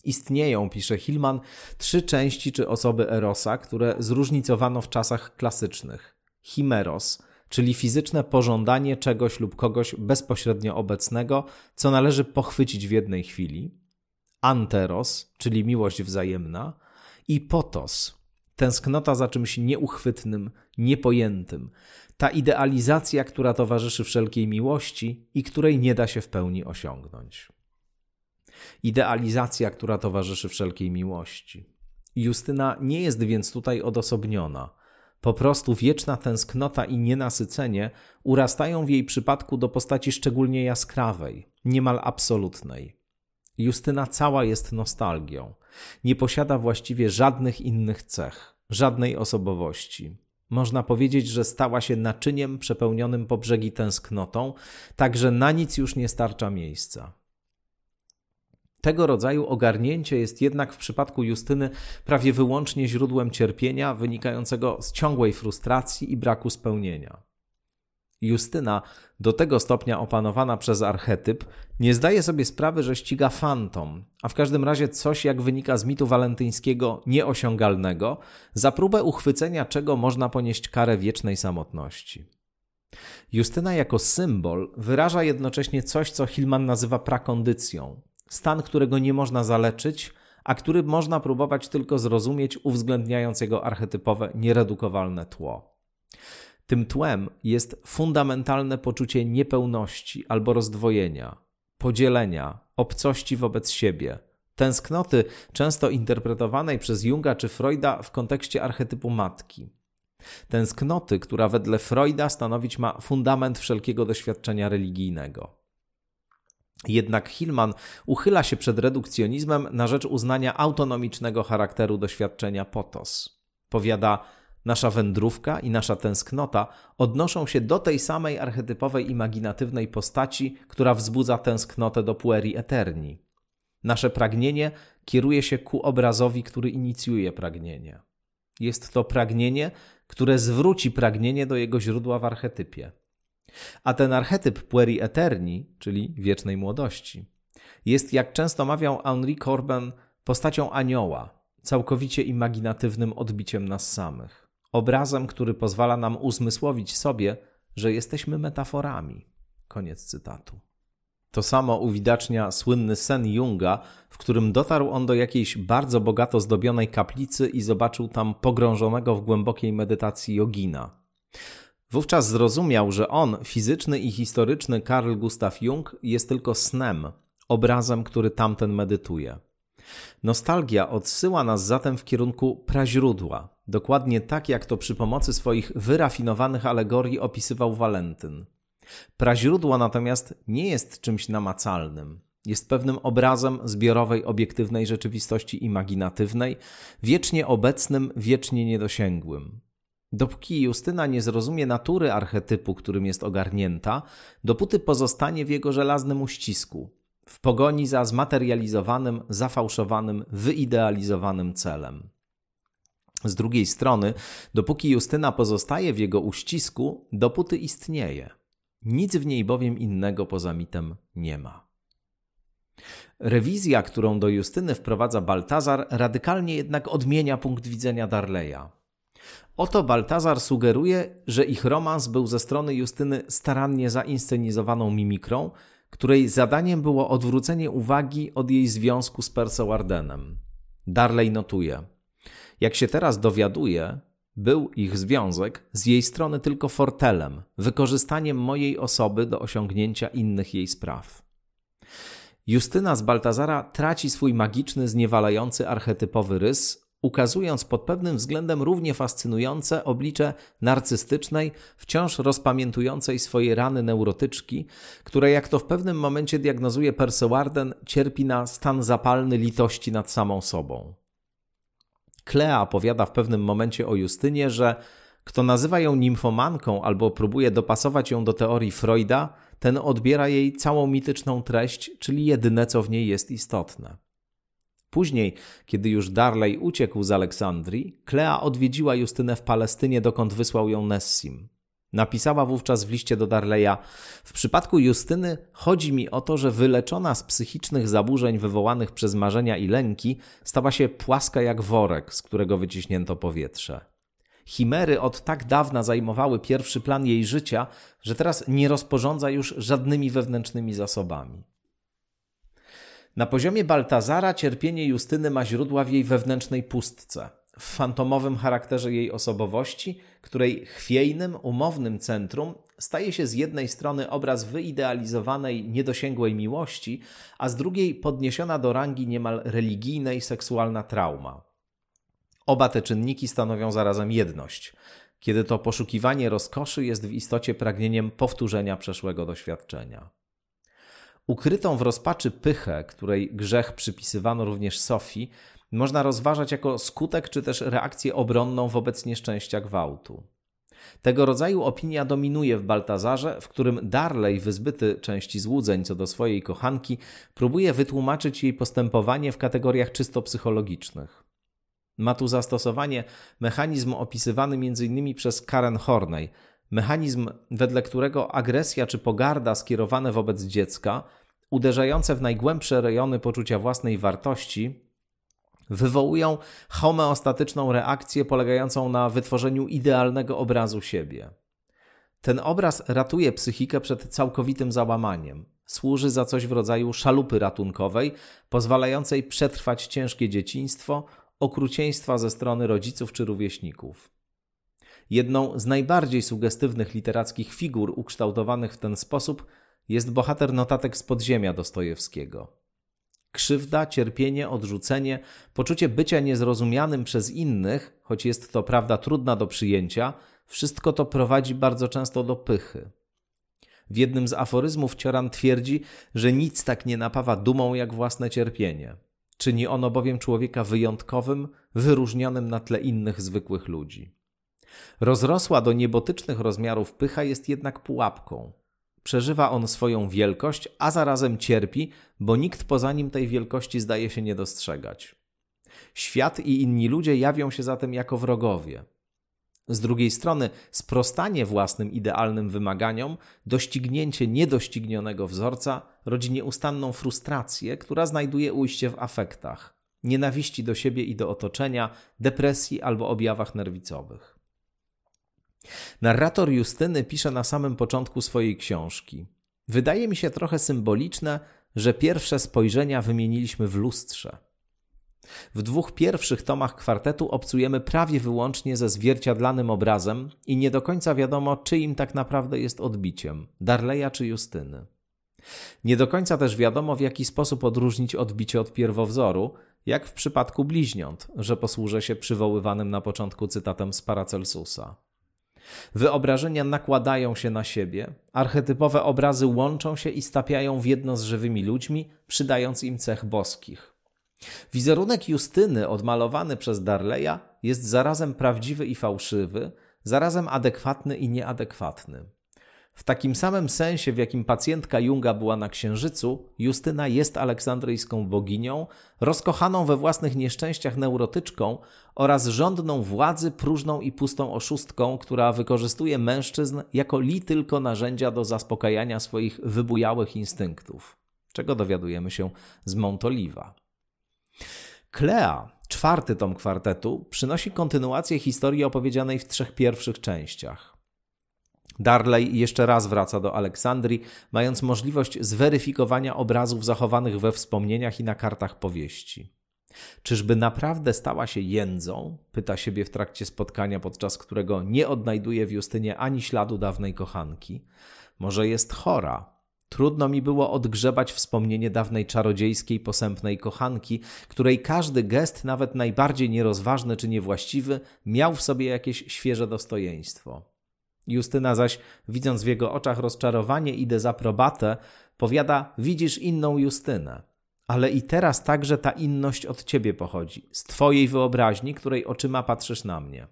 [0.03, 1.39] Istnieją, pisze Hillman,
[1.77, 6.17] trzy części czy osoby Erosa, które zróżnicowano w czasach klasycznych.
[6.43, 13.77] Chimeros, czyli fizyczne pożądanie czegoś lub kogoś bezpośrednio obecnego, co należy pochwycić w jednej chwili.
[14.41, 16.73] Anteros, czyli miłość wzajemna.
[17.27, 18.20] I potos,
[18.61, 21.69] tęsknota za czymś nieuchwytnym, niepojętym,
[22.17, 27.49] ta idealizacja, która towarzyszy wszelkiej miłości i której nie da się w pełni osiągnąć.
[28.83, 31.69] Idealizacja, która towarzyszy wszelkiej miłości.
[32.15, 34.69] Justyna nie jest więc tutaj odosobniona.
[35.21, 37.91] Po prostu wieczna tęsknota i nienasycenie
[38.23, 42.99] urastają w jej przypadku do postaci szczególnie jaskrawej, niemal absolutnej.
[43.57, 45.53] Justyna cała jest nostalgią.
[46.03, 50.15] Nie posiada właściwie żadnych innych cech, żadnej osobowości.
[50.49, 54.53] Można powiedzieć, że stała się naczyniem przepełnionym po brzegi tęsknotą,
[54.95, 57.13] tak że na nic już nie starcza miejsca.
[58.81, 61.69] Tego rodzaju ogarnięcie jest jednak w przypadku Justyny
[62.05, 67.30] prawie wyłącznie źródłem cierpienia wynikającego z ciągłej frustracji i braku spełnienia.
[68.21, 68.81] Justyna,
[69.19, 71.45] do tego stopnia opanowana przez archetyp,
[71.79, 75.85] nie zdaje sobie sprawy, że ściga fantom, a w każdym razie coś, jak wynika z
[75.85, 78.17] mitu walentyńskiego, nieosiągalnego,
[78.53, 82.25] za próbę uchwycenia czego można ponieść karę wiecznej samotności.
[83.31, 90.13] Justyna jako symbol wyraża jednocześnie coś, co Hillman nazywa prakondycją, stan, którego nie można zaleczyć,
[90.43, 95.77] a który można próbować tylko zrozumieć, uwzględniając jego archetypowe, nieredukowalne tło.
[96.71, 101.37] Tym tłem jest fundamentalne poczucie niepełności albo rozdwojenia,
[101.77, 104.19] podzielenia, obcości wobec siebie,
[104.55, 109.69] tęsknoty, często interpretowanej przez Junga czy Freuda w kontekście archetypu matki.
[110.47, 115.57] Tęsknoty, która wedle Freuda stanowić ma fundament wszelkiego doświadczenia religijnego.
[116.87, 117.73] Jednak Hillman
[118.05, 123.41] uchyla się przed redukcjonizmem na rzecz uznania autonomicznego charakteru doświadczenia potos.
[123.69, 124.25] Powiada,
[124.65, 131.37] nasza wędrówka i nasza tęsknota odnoszą się do tej samej archetypowej imaginatywnej postaci, która wzbudza
[131.37, 133.17] tęsknotę do pueri eterni.
[133.83, 134.71] Nasze pragnienie
[135.05, 137.99] kieruje się ku obrazowi, który inicjuje pragnienie.
[138.59, 139.71] Jest to pragnienie,
[140.07, 142.91] które zwróci pragnienie do jego źródła w archetypie.
[143.83, 147.25] A ten archetyp pueri eterni, czyli wiecznej młodości,
[147.85, 149.91] jest, jak często mawiał Henri Corbin,
[150.23, 151.29] postacią anioła,
[151.61, 154.50] całkowicie imaginatywnym odbiciem nas samych.
[154.71, 157.37] Obrazem, który pozwala nam uzmysłowić sobie,
[157.75, 159.25] że jesteśmy metaforami.
[159.67, 160.59] Koniec cytatu.
[161.31, 166.87] To samo uwidacznia słynny sen Junga, w którym dotarł on do jakiejś bardzo bogato zdobionej
[166.87, 171.01] kaplicy i zobaczył tam pogrążonego w głębokiej medytacji jogina.
[171.91, 177.11] Wówczas zrozumiał, że on, fizyczny i historyczny Karl Gustav Jung, jest tylko snem,
[177.47, 179.37] obrazem, który tamten medytuje.
[180.23, 186.65] Nostalgia odsyła nas zatem w kierunku praźródła, dokładnie tak jak to przy pomocy swoich wyrafinowanych
[186.65, 188.45] alegorii opisywał Walentyn.
[189.17, 192.19] Praźródło natomiast nie jest czymś namacalnym.
[192.45, 196.57] Jest pewnym obrazem zbiorowej, obiektywnej rzeczywistości imaginatywnej,
[197.03, 199.59] wiecznie obecnym, wiecznie niedosięgłym.
[200.11, 204.01] Dopóki Justyna nie zrozumie natury archetypu, którym jest ogarnięta,
[204.43, 206.89] dopóty pozostanie w jego żelaznym uścisku,
[207.25, 212.09] w pogoni za zmaterializowanym, zafałszowanym, wyidealizowanym celem.
[213.23, 214.13] Z drugiej strony,
[214.53, 218.29] dopóki Justyna pozostaje w jego uścisku, dopóty istnieje.
[218.81, 221.67] Nic w niej bowiem innego poza mitem nie ma.
[223.19, 228.69] Rewizja, którą do Justyny wprowadza Baltazar, radykalnie jednak odmienia punkt widzenia Darleya.
[229.57, 235.51] Oto Baltazar sugeruje, że ich romans był ze strony Justyny starannie zainscenizowaną mimikrą,
[235.89, 240.37] której zadaniem było odwrócenie uwagi od jej związku z Persewardenem.
[240.87, 241.83] Darley notuje:
[242.61, 243.99] Jak się teraz dowiaduje,
[244.35, 250.67] był ich związek z jej strony tylko fortelem, wykorzystaniem mojej osoby do osiągnięcia innych jej
[250.67, 251.21] spraw.
[252.47, 259.83] Justyna z Baltazara traci swój magiczny, zniewalający archetypowy rys, ukazując pod pewnym względem równie fascynujące
[259.83, 264.65] oblicze narcystycznej, wciąż rozpamiętującej swoje rany neurotyczki,
[265.03, 270.41] które, jak to w pewnym momencie diagnozuje Persewarden, cierpi na stan zapalny litości nad samą
[270.41, 271.00] sobą.
[272.31, 274.75] Klea opowiada w pewnym momencie o Justynie, że
[275.23, 280.87] kto nazywa ją nimfomanką albo próbuje dopasować ją do teorii Freuda, ten odbiera jej całą
[280.87, 283.97] mityczną treść, czyli jedyne, co w niej jest istotne.
[284.89, 290.85] Później, kiedy już Darley uciekł z Aleksandrii, Klea odwiedziła Justynę w Palestynie, dokąd wysłał ją
[290.85, 291.50] Nessim.
[291.93, 293.77] Napisała wówczas w liście do Darleya:
[294.23, 299.57] W przypadku Justyny chodzi mi o to, że wyleczona z psychicznych zaburzeń wywołanych przez marzenia
[299.57, 303.85] i lęki, stała się płaska jak worek, z którego wyciśnięto powietrze.
[304.45, 307.67] Chimery od tak dawna zajmowały pierwszy plan jej życia,
[308.01, 311.43] że teraz nie rozporządza już żadnymi wewnętrznymi zasobami.
[313.15, 317.29] Na poziomie Baltazara cierpienie Justyny ma źródła w jej wewnętrznej pustce,
[317.61, 324.43] w fantomowym charakterze jej osobowości, której chwiejnym, umownym centrum staje się z jednej strony obraz
[324.43, 327.01] wyidealizowanej, niedosięgłej miłości,
[327.37, 331.41] a z drugiej podniesiona do rangi niemal religijnej seksualna trauma.
[332.45, 334.73] Oba te czynniki stanowią zarazem jedność,
[335.19, 340.09] kiedy to poszukiwanie rozkoszy jest w istocie pragnieniem powtórzenia przeszłego doświadczenia.
[341.27, 345.29] Ukrytą w rozpaczy pychę, której grzech przypisywano również Sofii,
[345.71, 350.23] można rozważać jako skutek czy też reakcję obronną wobec nieszczęścia gwałtu.
[351.01, 356.41] Tego rodzaju opinia dominuje w Baltazarze, w którym Darley, wyzbyty części złudzeń co do swojej
[356.41, 356.97] kochanki,
[357.33, 361.23] próbuje wytłumaczyć jej postępowanie w kategoriach czysto psychologicznych.
[361.97, 363.03] Ma tu zastosowanie
[363.39, 365.15] mechanizm opisywany m.in.
[365.15, 366.29] przez Karen Horney,
[366.71, 371.03] mechanizm, wedle którego agresja czy pogarda skierowane wobec dziecka,
[371.49, 374.90] uderzające w najgłębsze rejony poczucia własnej wartości,
[375.71, 376.37] wywołują
[376.69, 381.29] homeostatyczną reakcję polegającą na wytworzeniu idealnego obrazu siebie.
[382.21, 385.45] Ten obraz ratuje psychikę przed całkowitym załamaniem.
[385.65, 388.13] Służy za coś w rodzaju szalupy ratunkowej,
[388.49, 391.05] pozwalającej przetrwać ciężkie dzieciństwo,
[391.39, 394.11] okrucieństwa ze strony rodziców czy rówieśników.
[395.09, 399.45] Jedną z najbardziej sugestywnych literackich figur ukształtowanych w ten sposób
[399.89, 402.60] jest bohater notatek z podziemia Dostojewskiego.
[403.31, 405.19] Krzywda, cierpienie, odrzucenie,
[405.53, 410.13] poczucie bycia niezrozumianym przez innych, choć jest to prawda trudna do przyjęcia,
[410.45, 412.89] wszystko to prowadzi bardzo często do pychy.
[413.89, 415.81] W jednym z aforyzmów Cioran twierdzi,
[416.15, 418.95] że nic tak nie napawa dumą jak własne cierpienie.
[419.37, 424.15] Czyni ono bowiem człowieka wyjątkowym, wyróżnionym na tle innych zwykłych ludzi.
[424.99, 428.51] Rozrosła do niebotycznych rozmiarów pycha jest jednak pułapką.
[429.03, 434.21] Przeżywa on swoją wielkość, a zarazem cierpi, bo nikt poza nim tej wielkości zdaje się
[434.21, 435.15] nie dostrzegać.
[435.93, 438.83] Świat i inni ludzie jawią się zatem jako wrogowie.
[439.67, 448.53] Z drugiej strony, sprostanie własnym idealnym wymaganiom, doścignięcie niedoścignionego wzorca rodzi nieustanną frustrację, która znajduje
[448.53, 451.89] ujście w afektach, nienawiści do siebie i do otoczenia,
[452.19, 454.40] depresji albo objawach nerwicowych.
[456.01, 459.25] Narrator Justyny pisze na samym początku swojej książki.
[459.67, 461.39] Wydaje mi się trochę symboliczne,
[461.75, 464.37] że pierwsze spojrzenia wymieniliśmy w lustrze.
[465.55, 471.15] W dwóch pierwszych tomach kwartetu obcujemy prawie wyłącznie ze zwierciadlanym obrazem i nie do końca
[471.15, 474.85] wiadomo, czyim tak naprawdę jest odbiciem Darleja czy Justyny.
[475.83, 479.53] Nie do końca też wiadomo, w jaki sposób odróżnić odbicie od pierwowzoru,
[479.85, 484.95] jak w przypadku bliźniąt, że posłużę się przywoływanym na początku cytatem z Paracelsusa.
[485.95, 491.63] Wyobrażenia nakładają się na siebie, archetypowe obrazy łączą się i stapiają w jedno z żywymi
[491.63, 493.93] ludźmi, przydając im cech boskich.
[494.73, 499.71] Wizerunek Justyny odmalowany przez Darleya jest zarazem prawdziwy i fałszywy,
[500.03, 502.25] zarazem adekwatny i nieadekwatny.
[502.93, 508.87] W takim samym sensie, w jakim pacjentka Junga była na księżycu, Justyna jest aleksandryjską boginią,
[509.21, 511.77] rozkochaną we własnych nieszczęściach neurotyczką
[512.15, 518.45] oraz żądną władzy, próżną i pustą oszustką, która wykorzystuje mężczyzn jako li tylko narzędzia do
[518.45, 521.17] zaspokajania swoich wybujałych instynktów,
[521.53, 522.49] czego dowiadujemy się
[522.85, 523.75] z Montoliva.
[525.11, 530.90] Klea, czwarty tom kwartetu, przynosi kontynuację historii opowiedzianej w trzech pierwszych częściach.
[531.99, 534.21] Darley jeszcze raz wraca do Aleksandrii,
[534.51, 539.53] mając możliwość zweryfikowania obrazów zachowanych we wspomnieniach i na kartach powieści.
[540.23, 542.37] Czyżby naprawdę stała się jędzą?
[542.51, 547.85] Pyta siebie w trakcie spotkania, podczas którego nie odnajduje w Justynie ani śladu dawnej kochanki.
[548.39, 549.51] Może jest chora?
[549.89, 557.17] Trudno mi było odgrzebać wspomnienie dawnej czarodziejskiej, posępnej kochanki, której każdy gest, nawet najbardziej nierozważny
[557.17, 560.70] czy niewłaściwy, miał w sobie jakieś świeże dostojeństwo.
[561.27, 564.97] Justyna zaś, widząc w jego oczach rozczarowanie i dezaprobatę,
[565.37, 567.41] powiada: Widzisz inną Justynę.
[567.87, 573.03] Ale i teraz także ta inność od ciebie pochodzi, z twojej wyobraźni, której oczyma patrzysz
[573.03, 573.47] na mnie.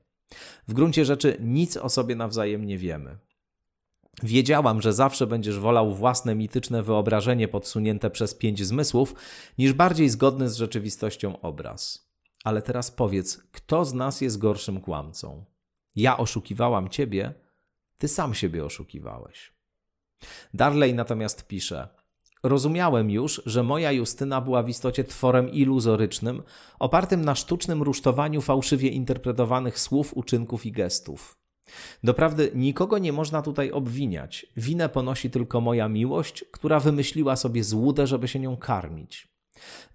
[0.68, 3.18] W gruncie rzeczy nic o sobie nawzajem nie wiemy.
[4.24, 9.16] Wiedziałam, że zawsze będziesz wolał własne mityczne wyobrażenie podsunięte przez pięć zmysłów,
[9.58, 12.10] niż bardziej zgodny z rzeczywistością obraz.
[12.44, 15.46] Ale teraz powiedz, kto z nas jest gorszym kłamcą?
[15.96, 17.34] Ja oszukiwałam ciebie,
[18.00, 19.54] ty sam siebie oszukiwałeś.
[20.54, 21.88] Darley natomiast pisze:
[22.44, 26.44] Rozumiałem już, że moja Justyna była w istocie tworem iluzorycznym,
[26.80, 31.38] opartym na sztucznym rusztowaniu fałszywie interpretowanych słów, uczynków i gestów.
[32.04, 34.46] Doprawdy nikogo nie można tutaj obwiniać.
[34.58, 39.28] Winę ponosi tylko moja miłość, która wymyśliła sobie złudę, żeby się nią karmić.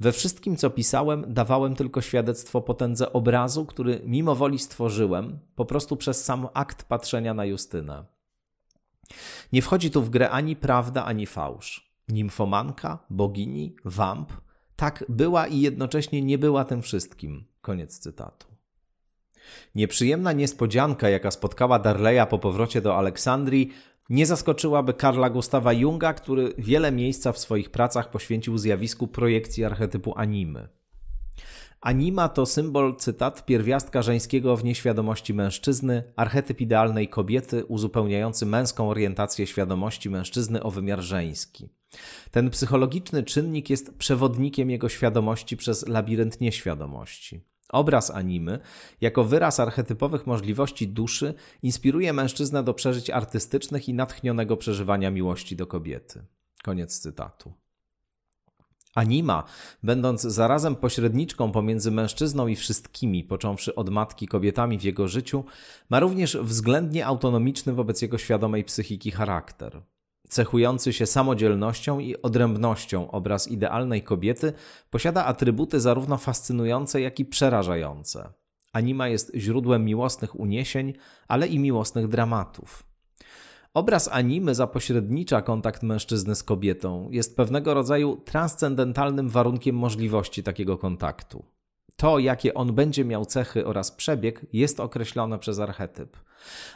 [0.00, 5.96] We wszystkim, co pisałem, dawałem tylko świadectwo potędze obrazu, który mimo woli stworzyłem, po prostu
[5.96, 8.04] przez sam akt patrzenia na Justynę.
[9.52, 11.94] Nie wchodzi tu w grę ani prawda, ani fałsz.
[12.08, 14.32] Nimfomanka, bogini, wamp,
[14.76, 17.44] tak była i jednocześnie nie była tym wszystkim.
[17.60, 18.46] Koniec cytatu.
[19.74, 23.72] Nieprzyjemna niespodzianka, jaka spotkała Darleya po powrocie do Aleksandrii,
[24.10, 30.12] nie zaskoczyłaby Karla Gustawa Junga, który wiele miejsca w swoich pracach poświęcił zjawisku projekcji archetypu
[30.16, 30.68] animy.
[31.80, 39.46] Anima to symbol, cytat, pierwiastka żeńskiego w nieświadomości mężczyzny, archetyp idealnej kobiety uzupełniający męską orientację
[39.46, 41.68] świadomości mężczyzny o wymiar żeński.
[42.30, 47.53] Ten psychologiczny czynnik jest przewodnikiem jego świadomości przez labirynt nieświadomości.
[47.68, 48.58] Obraz animy,
[49.00, 55.66] jako wyraz archetypowych możliwości duszy, inspiruje mężczyznę do przeżyć artystycznych i natchnionego przeżywania miłości do
[55.66, 56.24] kobiety.
[56.62, 57.52] Koniec cytatu.
[58.94, 59.44] Anima,
[59.82, 65.44] będąc zarazem pośredniczką pomiędzy mężczyzną i wszystkimi, począwszy od matki kobietami w jego życiu,
[65.90, 69.82] ma również względnie autonomiczny wobec jego świadomej psychiki charakter.
[70.28, 74.52] Cechujący się samodzielnością i odrębnością obraz idealnej kobiety
[74.90, 78.32] posiada atrybuty zarówno fascynujące, jak i przerażające.
[78.72, 80.92] Anima jest źródłem miłosnych uniesień,
[81.28, 82.86] ale i miłosnych dramatów.
[83.74, 91.44] Obraz animy zapośrednicza kontakt mężczyzny z kobietą, jest pewnego rodzaju transcendentalnym warunkiem możliwości takiego kontaktu.
[91.96, 96.16] To, jakie on będzie miał cechy oraz przebieg, jest określone przez archetyp.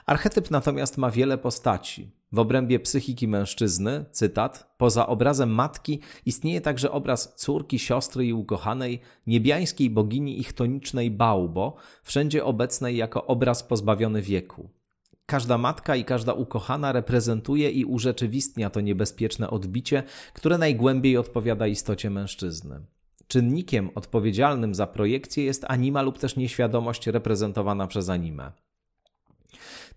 [0.07, 2.11] Archetyp natomiast ma wiele postaci.
[2.33, 9.01] W obrębie psychiki mężczyzny, cytat, poza obrazem matki istnieje także obraz córki, siostry i ukochanej,
[9.27, 14.71] niebiańskiej bogini ich tonicznej Baubo, wszędzie obecnej jako obraz pozbawiony wieku.
[15.27, 20.03] Każda matka i każda ukochana reprezentuje i urzeczywistnia to niebezpieczne odbicie,
[20.35, 22.81] które najgłębiej odpowiada istocie mężczyzny.
[23.27, 28.53] Czynnikiem odpowiedzialnym za projekcję jest anima lub też nieświadomość reprezentowana przez animę.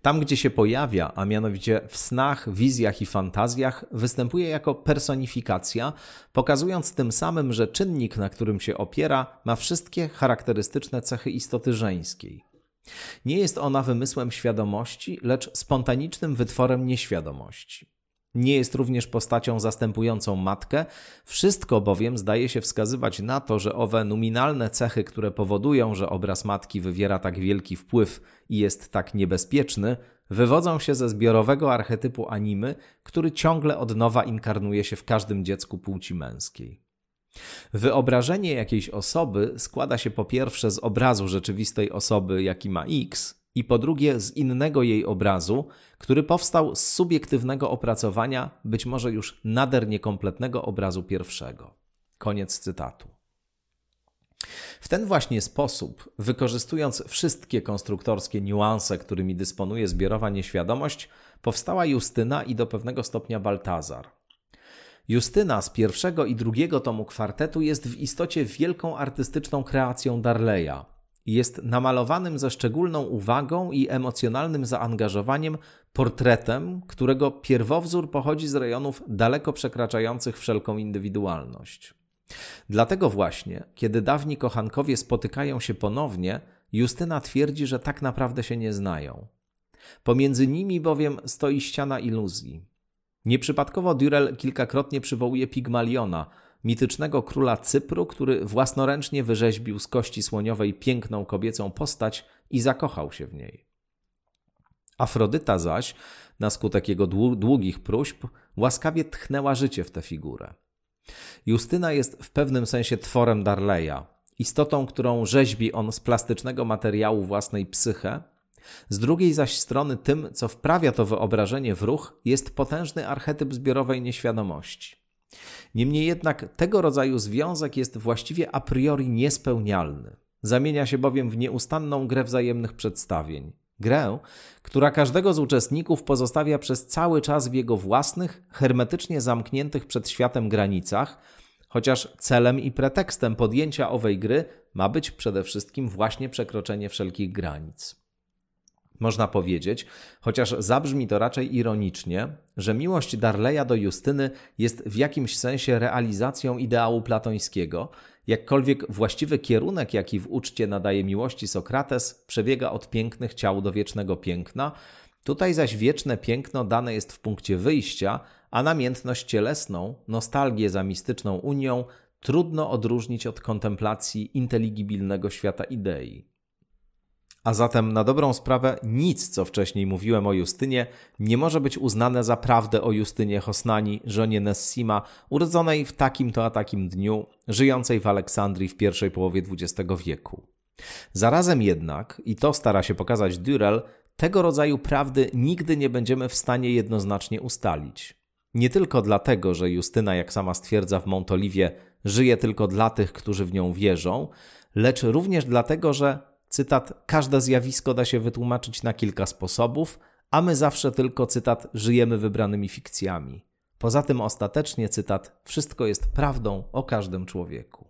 [0.02, 5.92] Tam, gdzie się pojawia, a mianowicie w snach, wizjach i fantazjach, występuje jako personifikacja,
[6.32, 12.44] pokazując tym samym, że czynnik, na którym się opiera, ma wszystkie charakterystyczne cechy istoty żeńskiej.
[13.24, 18.01] Nie jest ona wymysłem świadomości, lecz spontanicznym wytworem nieświadomości.
[18.34, 20.84] Nie jest również postacią zastępującą matkę,
[21.24, 26.44] wszystko bowiem zdaje się wskazywać na to, że owe nominalne cechy, które powodują, że obraz
[26.44, 29.96] matki wywiera tak wielki wpływ i jest tak niebezpieczny,
[30.30, 35.78] wywodzą się ze zbiorowego archetypu animy, który ciągle od nowa inkarnuje się w każdym dziecku
[35.78, 36.82] płci męskiej.
[37.72, 43.64] Wyobrażenie jakiejś osoby składa się po pierwsze z obrazu rzeczywistej osoby, jaki ma X, i
[43.64, 49.88] po drugie z innego jej obrazu, który powstał z subiektywnego opracowania, być może już nader
[49.88, 51.74] niekompletnego obrazu pierwszego.
[52.18, 53.08] Koniec cytatu.
[54.80, 61.08] W ten właśnie sposób, wykorzystując wszystkie konstruktorskie niuanse, którymi dysponuje zbiorowa nieświadomość,
[61.42, 64.06] powstała Justyna i do pewnego stopnia Baltazar.
[65.08, 70.91] Justyna z pierwszego i drugiego tomu kwartetu jest w istocie wielką artystyczną kreacją Darleya.
[71.26, 75.58] Jest namalowanym ze szczególną uwagą i emocjonalnym zaangażowaniem
[75.92, 81.94] portretem, którego pierwowzór pochodzi z rejonów daleko przekraczających wszelką indywidualność.
[82.70, 86.40] Dlatego właśnie, kiedy dawni kochankowie spotykają się ponownie,
[86.72, 89.26] Justyna twierdzi, że tak naprawdę się nie znają.
[90.02, 92.64] Pomiędzy nimi bowiem stoi ściana iluzji.
[93.24, 96.26] Nieprzypadkowo Durel kilkakrotnie przywołuje Pigmaliona,
[96.64, 103.26] mitycznego króla Cypru, który własnoręcznie wyrzeźbił z kości słoniowej piękną kobiecą postać i zakochał się
[103.26, 103.66] w niej.
[104.98, 105.94] Afrodyta zaś,
[106.40, 107.06] na skutek jego
[107.36, 108.24] długich próśb,
[108.56, 110.54] łaskawie tchnęła życie w tę figurę.
[111.46, 114.02] Justyna jest w pewnym sensie tworem Darleya,
[114.38, 118.22] istotą, którą rzeźbi on z plastycznego materiału własnej psyche,
[118.88, 124.02] z drugiej zaś strony tym, co wprawia to wyobrażenie w ruch, jest potężny archetyp zbiorowej
[124.02, 125.01] nieświadomości.
[125.74, 130.16] Niemniej jednak tego rodzaju związek jest właściwie a priori niespełnialny.
[130.42, 133.52] Zamienia się bowiem w nieustanną grę wzajemnych przedstawień.
[133.80, 134.18] Grę,
[134.62, 140.48] która każdego z uczestników pozostawia przez cały czas w jego własnych, hermetycznie zamkniętych przed światem
[140.48, 141.18] granicach,
[141.68, 148.01] chociaż celem i pretekstem podjęcia owej gry ma być przede wszystkim właśnie przekroczenie wszelkich granic.
[149.00, 149.86] Można powiedzieć,
[150.20, 156.58] chociaż zabrzmi to raczej ironicznie, że miłość Darleya do Justyny jest w jakimś sensie realizacją
[156.58, 157.88] ideału platońskiego,
[158.26, 164.16] jakkolwiek właściwy kierunek, jaki w uczcie nadaje miłości Sokrates, przebiega od pięknych ciał do wiecznego
[164.16, 164.72] piękna,
[165.24, 168.20] tutaj zaś wieczne piękno dane jest w punkcie wyjścia,
[168.50, 171.84] a namiętność cielesną, nostalgię za mistyczną unią,
[172.20, 176.31] trudno odróżnić od kontemplacji inteligibilnego świata idei.
[177.44, 180.86] A zatem na dobrą sprawę nic, co wcześniej mówiłem o Justynie,
[181.18, 186.44] nie może być uznane za prawdę o Justynie Hosnani, żonie Nessima, urodzonej w takim to
[186.44, 190.42] a takim dniu, żyjącej w Aleksandrii w pierwszej połowie XX wieku.
[191.12, 193.82] Zarazem jednak, i to stara się pokazać Durel,
[194.16, 198.14] tego rodzaju prawdy nigdy nie będziemy w stanie jednoznacznie ustalić.
[198.54, 201.72] Nie tylko dlatego, że Justyna, jak sama stwierdza w Montoliwie,
[202.04, 204.28] żyje tylko dla tych, którzy w nią wierzą,
[204.74, 209.98] lecz również dlatego, że, cytat, każde zjawisko da się wytłumaczyć na kilka sposobów,
[210.30, 213.44] a my zawsze tylko, cytat, żyjemy wybranymi fikcjami.
[213.78, 217.88] Poza tym ostatecznie, cytat, wszystko jest prawdą o każdym człowieku.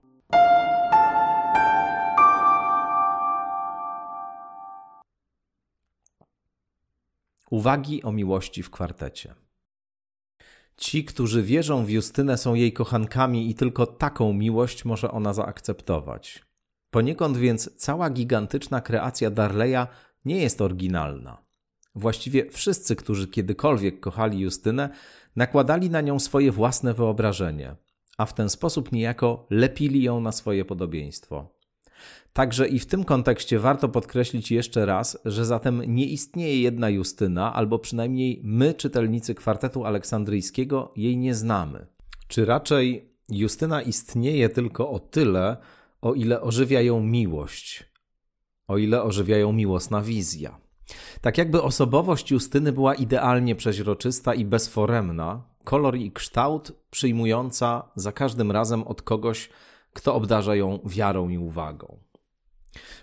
[7.50, 9.34] Uwagi o miłości w kwartecie.
[10.76, 16.51] Ci, którzy wierzą w Justynę, są jej kochankami i tylko taką miłość może ona zaakceptować.
[16.92, 19.86] Poniekąd więc cała gigantyczna kreacja Darleya
[20.24, 21.42] nie jest oryginalna.
[21.94, 24.88] Właściwie wszyscy, którzy kiedykolwiek kochali Justynę,
[25.36, 27.76] nakładali na nią swoje własne wyobrażenie,
[28.18, 31.58] a w ten sposób niejako lepili ją na swoje podobieństwo.
[32.32, 37.54] Także i w tym kontekście warto podkreślić jeszcze raz, że zatem nie istnieje jedna Justyna,
[37.54, 41.86] albo przynajmniej my, czytelnicy kwartetu aleksandryjskiego, jej nie znamy.
[42.28, 45.56] Czy raczej Justyna istnieje tylko o tyle,
[46.02, 47.84] o ile ożywia ją miłość,
[48.68, 50.60] o ile ożywia ją miłosna wizja.
[51.20, 58.50] Tak jakby osobowość Justyny była idealnie przeźroczysta i bezforemna, kolor i kształt przyjmująca za każdym
[58.50, 59.50] razem od kogoś,
[59.92, 61.98] kto obdarza ją wiarą i uwagą.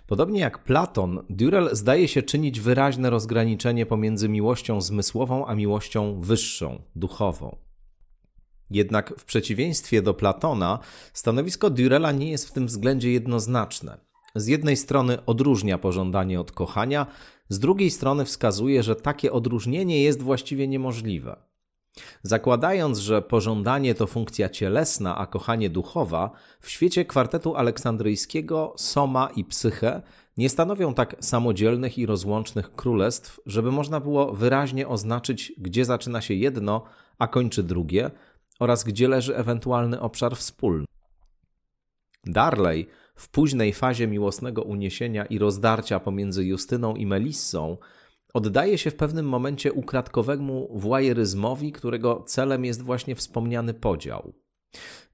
[0.06, 6.82] Podobnie jak Platon, Durel zdaje się czynić wyraźne rozgraniczenie pomiędzy miłością zmysłową a miłością wyższą,
[6.96, 7.69] duchową.
[8.70, 10.78] Jednak w przeciwieństwie do Platona,
[11.12, 13.98] stanowisko Durela nie jest w tym względzie jednoznaczne.
[14.34, 17.06] Z jednej strony odróżnia pożądanie od kochania,
[17.48, 21.36] z drugiej strony wskazuje, że takie odróżnienie jest właściwie niemożliwe.
[22.22, 29.44] Zakładając, że pożądanie to funkcja cielesna, a kochanie duchowa, w świecie kwartetu aleksandryjskiego Soma i
[29.44, 30.02] Psyche
[30.36, 36.34] nie stanowią tak samodzielnych i rozłącznych królestw, żeby można było wyraźnie oznaczyć, gdzie zaczyna się
[36.34, 36.82] jedno,
[37.18, 38.10] a kończy drugie,
[38.60, 40.86] oraz gdzie leży ewentualny obszar wspólny.
[42.24, 47.76] Darley w późnej fazie miłosnego uniesienia i rozdarcia pomiędzy Justyną i Melissą
[48.34, 54.32] oddaje się w pewnym momencie ukradkowemu włajeryzmowi, którego celem jest właśnie wspomniany podział.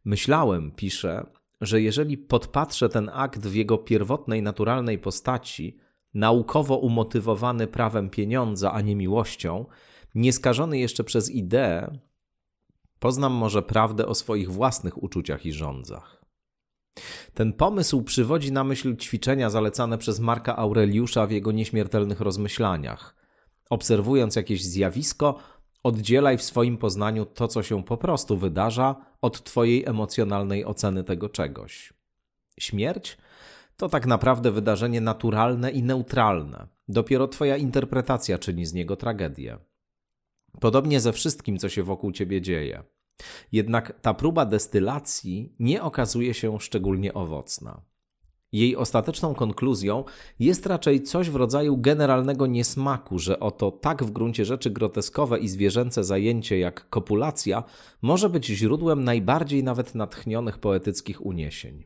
[0.05, 1.27] Myślałem, pisze,
[1.61, 5.77] że jeżeli podpatrzę ten akt w jego pierwotnej, naturalnej postaci,
[6.15, 9.67] naukowo umotywowany prawem pieniądza, a nie miłością,
[10.15, 11.99] nieskażony jeszcze przez ideę,
[12.99, 16.25] poznam może prawdę o swoich własnych uczuciach i rządzach.
[17.35, 23.15] Ten pomysł przywodzi na myśl ćwiczenia zalecane przez Marka Aureliusza w jego nieśmiertelnych rozmyślaniach.
[23.71, 25.39] Obserwując jakieś zjawisko,
[25.83, 31.29] oddzielaj w swoim poznaniu to, co się po prostu wydarza, od Twojej emocjonalnej oceny tego
[31.29, 31.93] czegoś.
[32.61, 33.19] Śmierć
[33.77, 36.67] to tak naprawdę wydarzenie naturalne i neutralne.
[36.89, 39.59] Dopiero Twoja interpretacja czyni z niego tragedię.
[40.61, 42.83] Podobnie ze wszystkim, co się wokół Ciebie dzieje.
[43.53, 47.83] Jednak ta próba destylacji nie okazuje się szczególnie owocna.
[48.53, 50.05] Jej ostateczną konkluzją
[50.39, 55.49] jest raczej coś w rodzaju generalnego niesmaku, że oto tak w gruncie rzeczy groteskowe i
[55.49, 57.65] zwierzęce zajęcie jak kopulacja
[58.03, 61.85] może być źródłem najbardziej nawet natchnionych poetyckich uniesień.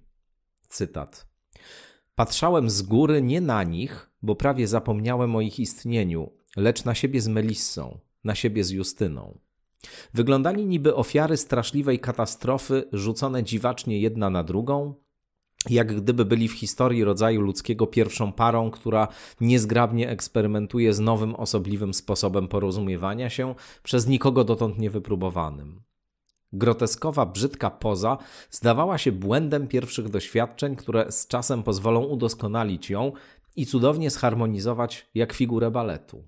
[0.68, 1.26] Cytat.
[2.14, 7.20] Patrzałem z góry nie na nich, bo prawie zapomniałem o ich istnieniu, lecz na siebie
[7.20, 9.38] z Melissą, na siebie z Justyną.
[10.14, 14.94] Wyglądali niby ofiary straszliwej katastrofy, rzucone dziwacznie jedna na drugą,
[15.70, 19.08] jak gdyby byli w historii rodzaju ludzkiego pierwszą parą, która
[19.40, 25.82] niezgrabnie eksperymentuje z nowym, osobliwym sposobem porozumiewania się przez nikogo dotąd niewypróbowanym.
[26.52, 28.18] Groteskowa, brzydka poza
[28.50, 33.12] zdawała się błędem pierwszych doświadczeń, które z czasem pozwolą udoskonalić ją
[33.56, 36.24] i cudownie zharmonizować jak figurę baletu.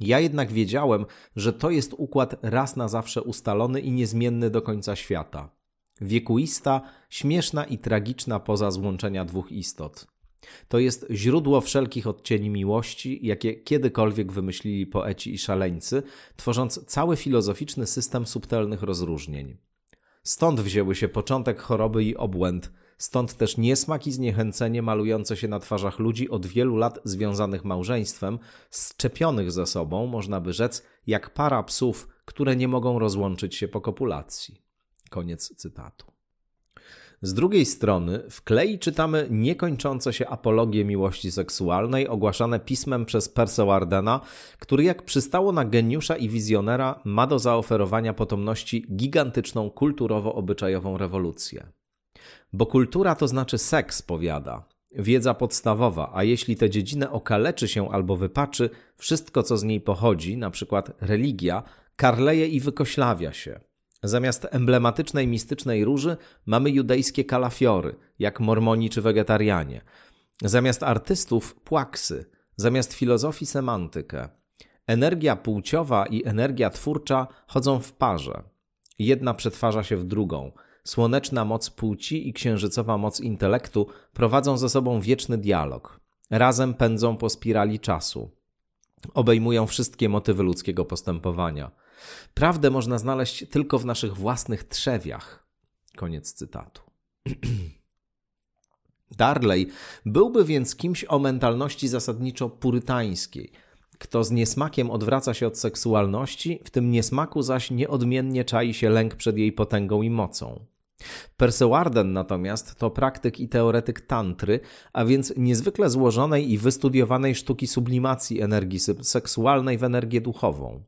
[0.00, 4.96] Ja jednak wiedziałem, że to jest układ raz na zawsze ustalony i niezmienny do końca
[4.96, 5.50] świata.
[6.00, 6.80] Wiekuista,
[7.10, 10.06] śmieszna i tragiczna poza złączenia dwóch istot.
[10.68, 16.02] To jest źródło wszelkich odcieni miłości, jakie kiedykolwiek wymyślili poeci i szaleńcy,
[16.36, 19.56] tworząc cały filozoficzny system subtelnych rozróżnień.
[20.22, 25.60] Stąd wzięły się początek choroby i obłęd, Stąd też niesmak i zniechęcenie malujące się na
[25.60, 28.38] twarzach ludzi od wielu lat związanych małżeństwem,
[28.70, 33.80] szczepionych ze sobą, można by rzec, jak para psów, które nie mogą rozłączyć się po
[33.80, 34.62] kopulacji.
[35.10, 36.12] Koniec cytatu.
[37.22, 44.20] Z drugiej strony, w klei czytamy niekończące się apologie miłości seksualnej ogłaszane pismem przez Persewardena,
[44.58, 51.79] który jak przystało na geniusza i wizjonera ma do zaoferowania potomności gigantyczną kulturowo-obyczajową rewolucję.
[52.52, 54.64] Bo kultura to znaczy seks, powiada.
[54.94, 60.36] wiedza podstawowa, a jeśli tę dziedzinę okaleczy się albo wypaczy, wszystko co z niej pochodzi,
[60.36, 61.62] na przykład religia,
[61.96, 63.60] karleje i wykoślawia się.
[64.02, 69.80] Zamiast emblematycznej mistycznej róży mamy judejskie kalafiory, jak mormoni czy wegetarianie.
[70.42, 74.28] Zamiast artystów płaksy, zamiast filozofii semantykę.
[74.86, 78.42] Energia płciowa i energia twórcza chodzą w parze.
[78.98, 80.52] Jedna przetwarza się w drugą.
[80.84, 86.00] Słoneczna moc płci i księżycowa moc intelektu prowadzą ze sobą wieczny dialog.
[86.30, 88.30] Razem pędzą po spirali czasu.
[89.14, 91.70] Obejmują wszystkie motywy ludzkiego postępowania.
[92.34, 95.46] Prawdę można znaleźć tylko w naszych własnych trzewiach.
[95.96, 96.82] Koniec cytatu.
[99.10, 99.66] Darley
[100.06, 103.52] byłby więc kimś o mentalności zasadniczo purytańskiej.
[104.00, 109.14] Kto z niesmakiem odwraca się od seksualności, w tym niesmaku zaś nieodmiennie czai się lęk
[109.14, 110.60] przed jej potęgą i mocą.
[111.36, 114.60] Persewarden natomiast to praktyk i teoretyk tantry,
[114.92, 120.82] a więc niezwykle złożonej i wystudiowanej sztuki sublimacji energii seksualnej w energię duchową.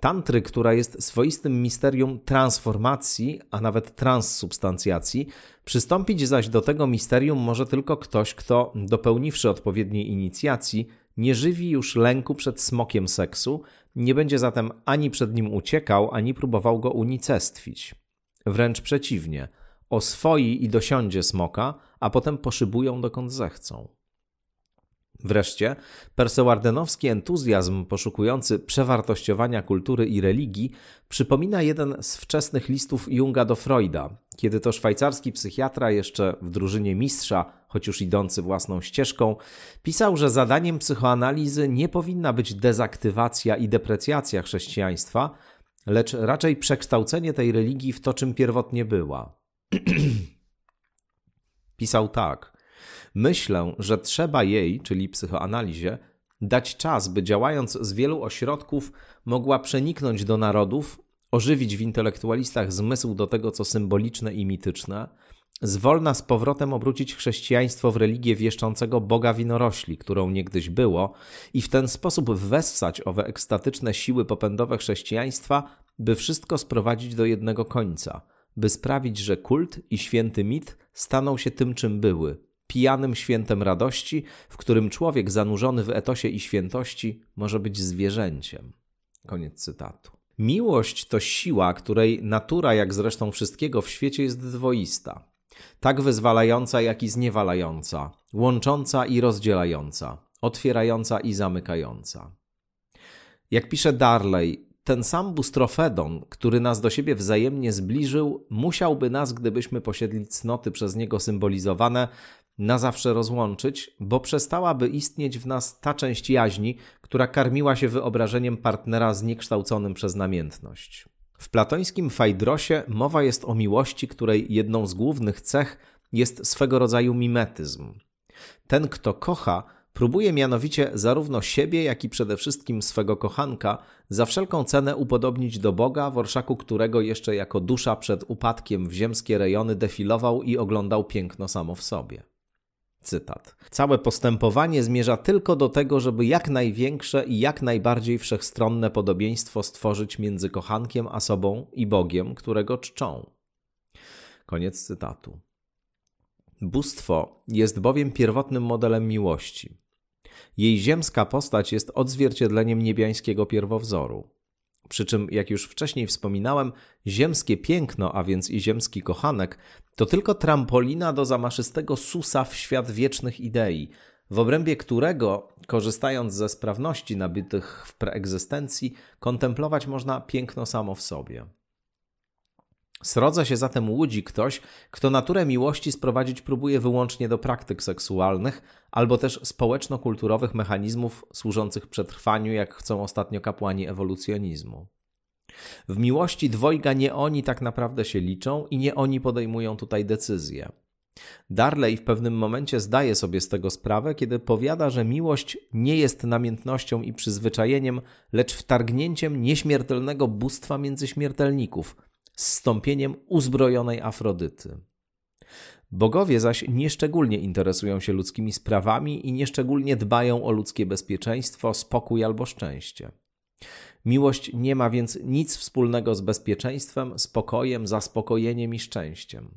[0.00, 5.26] Tantry, która jest swoistym misterium transformacji, a nawet transsubstancjacji,
[5.64, 11.96] przystąpić zaś do tego misterium może tylko ktoś, kto, dopełniwszy odpowiedniej inicjacji, nie żywi już
[11.96, 13.62] lęku przed smokiem seksu,
[13.96, 17.94] nie będzie zatem ani przed nim uciekał, ani próbował go unicestwić.
[18.46, 19.48] Wręcz przeciwnie,
[19.90, 23.95] oswoi i dosiądzie smoka, a potem poszybują dokąd zechcą.
[25.24, 25.76] Wreszcie,
[26.14, 30.70] persewardenowski entuzjazm poszukujący przewartościowania kultury i religii
[31.08, 36.94] przypomina jeden z wczesnych listów Junga do Freuda, kiedy to szwajcarski psychiatra jeszcze w drużynie
[36.94, 39.36] mistrza, choć już idący własną ścieżką,
[39.82, 45.30] pisał, że zadaniem psychoanalizy nie powinna być dezaktywacja i deprecjacja chrześcijaństwa,
[45.86, 49.38] lecz raczej przekształcenie tej religii w to, czym pierwotnie była.
[51.76, 52.52] Pisał tak–
[53.18, 55.98] Myślę, że trzeba jej, czyli psychoanalizie,
[56.40, 58.92] dać czas, by działając z wielu ośrodków,
[59.24, 61.00] mogła przeniknąć do narodów,
[61.30, 65.08] ożywić w intelektualistach zmysł do tego, co symboliczne i mityczne,
[65.62, 71.12] zwolna z powrotem obrócić chrześcijaństwo w religię wieszczącego Boga winorośli, którą niegdyś było,
[71.54, 77.64] i w ten sposób wessać owe ekstatyczne siły popędowe chrześcijaństwa, by wszystko sprowadzić do jednego
[77.64, 78.20] końca,
[78.56, 82.45] by sprawić, że kult i święty mit staną się tym, czym były,
[82.76, 88.72] pijanym świętem radości, w którym człowiek zanurzony w etosie i świętości może być zwierzęciem.
[89.26, 90.10] Koniec cytatu.
[90.38, 95.24] Miłość to siła, której natura, jak zresztą wszystkiego w świecie, jest dwoista.
[95.80, 102.30] Tak wyzwalająca, jak i zniewalająca, łącząca i rozdzielająca, otwierająca i zamykająca.
[103.50, 109.80] Jak pisze Darley, ten sam bustrofedon, który nas do siebie wzajemnie zbliżył, musiałby nas, gdybyśmy
[109.80, 112.08] posiedli cnoty przez niego symbolizowane,
[112.58, 118.56] na zawsze rozłączyć, bo przestałaby istnieć w nas ta część jaźni, która karmiła się wyobrażeniem
[118.56, 121.08] partnera zniekształconym przez namiętność.
[121.38, 125.78] W platońskim Fajdrosie mowa jest o miłości, której jedną z głównych cech
[126.12, 127.92] jest swego rodzaju mimetyzm.
[128.66, 133.78] Ten, kto kocha, próbuje mianowicie zarówno siebie, jak i przede wszystkim swego kochanka
[134.08, 138.92] za wszelką cenę upodobnić do Boga, w orszaku którego jeszcze jako dusza przed upadkiem w
[138.92, 142.22] ziemskie rejony defilował i oglądał piękno samo w sobie.
[143.06, 143.56] Cytat.
[143.70, 150.18] Całe postępowanie zmierza tylko do tego, żeby jak największe i jak najbardziej wszechstronne podobieństwo stworzyć
[150.18, 153.30] między kochankiem a sobą i Bogiem, którego czczą.
[154.46, 155.38] Koniec cytatu.
[156.60, 159.76] Bóstwo jest bowiem pierwotnym modelem miłości.
[160.56, 164.28] Jej ziemska postać jest odzwierciedleniem niebiańskiego pierwowzoru.
[164.88, 166.72] Przy czym, jak już wcześniej wspominałem,
[167.06, 169.58] ziemskie piękno, a więc i ziemski kochanek,
[169.96, 173.90] to tylko trampolina do zamaszystego susa w świat wiecznych idei,
[174.30, 181.46] w obrębie którego, korzystając ze sprawności nabytych w preegzystencji, kontemplować można piękno samo w sobie.
[183.06, 189.18] Srodza się zatem łudzi ktoś, kto naturę miłości sprowadzić próbuje wyłącznie do praktyk seksualnych albo
[189.18, 194.86] też społeczno-kulturowych mechanizmów służących przetrwaniu, jak chcą ostatnio kapłani ewolucjonizmu.
[195.88, 200.72] W miłości dwojga nie oni tak naprawdę się liczą i nie oni podejmują tutaj decyzje.
[201.50, 206.24] Darley w pewnym momencie zdaje sobie z tego sprawę, kiedy powiada, że miłość nie jest
[206.24, 208.00] namiętnością i przyzwyczajeniem,
[208.32, 211.96] lecz wtargnięciem nieśmiertelnego bóstwa między śmiertelników,
[212.36, 214.78] zstąpieniem uzbrojonej Afrodyty.
[215.90, 222.46] Bogowie zaś nieszczególnie interesują się ludzkimi sprawami i nieszczególnie dbają o ludzkie bezpieczeństwo, spokój albo
[222.46, 223.10] szczęście.
[224.04, 229.50] Miłość nie ma więc nic wspólnego z bezpieczeństwem, spokojem, zaspokojeniem i szczęściem.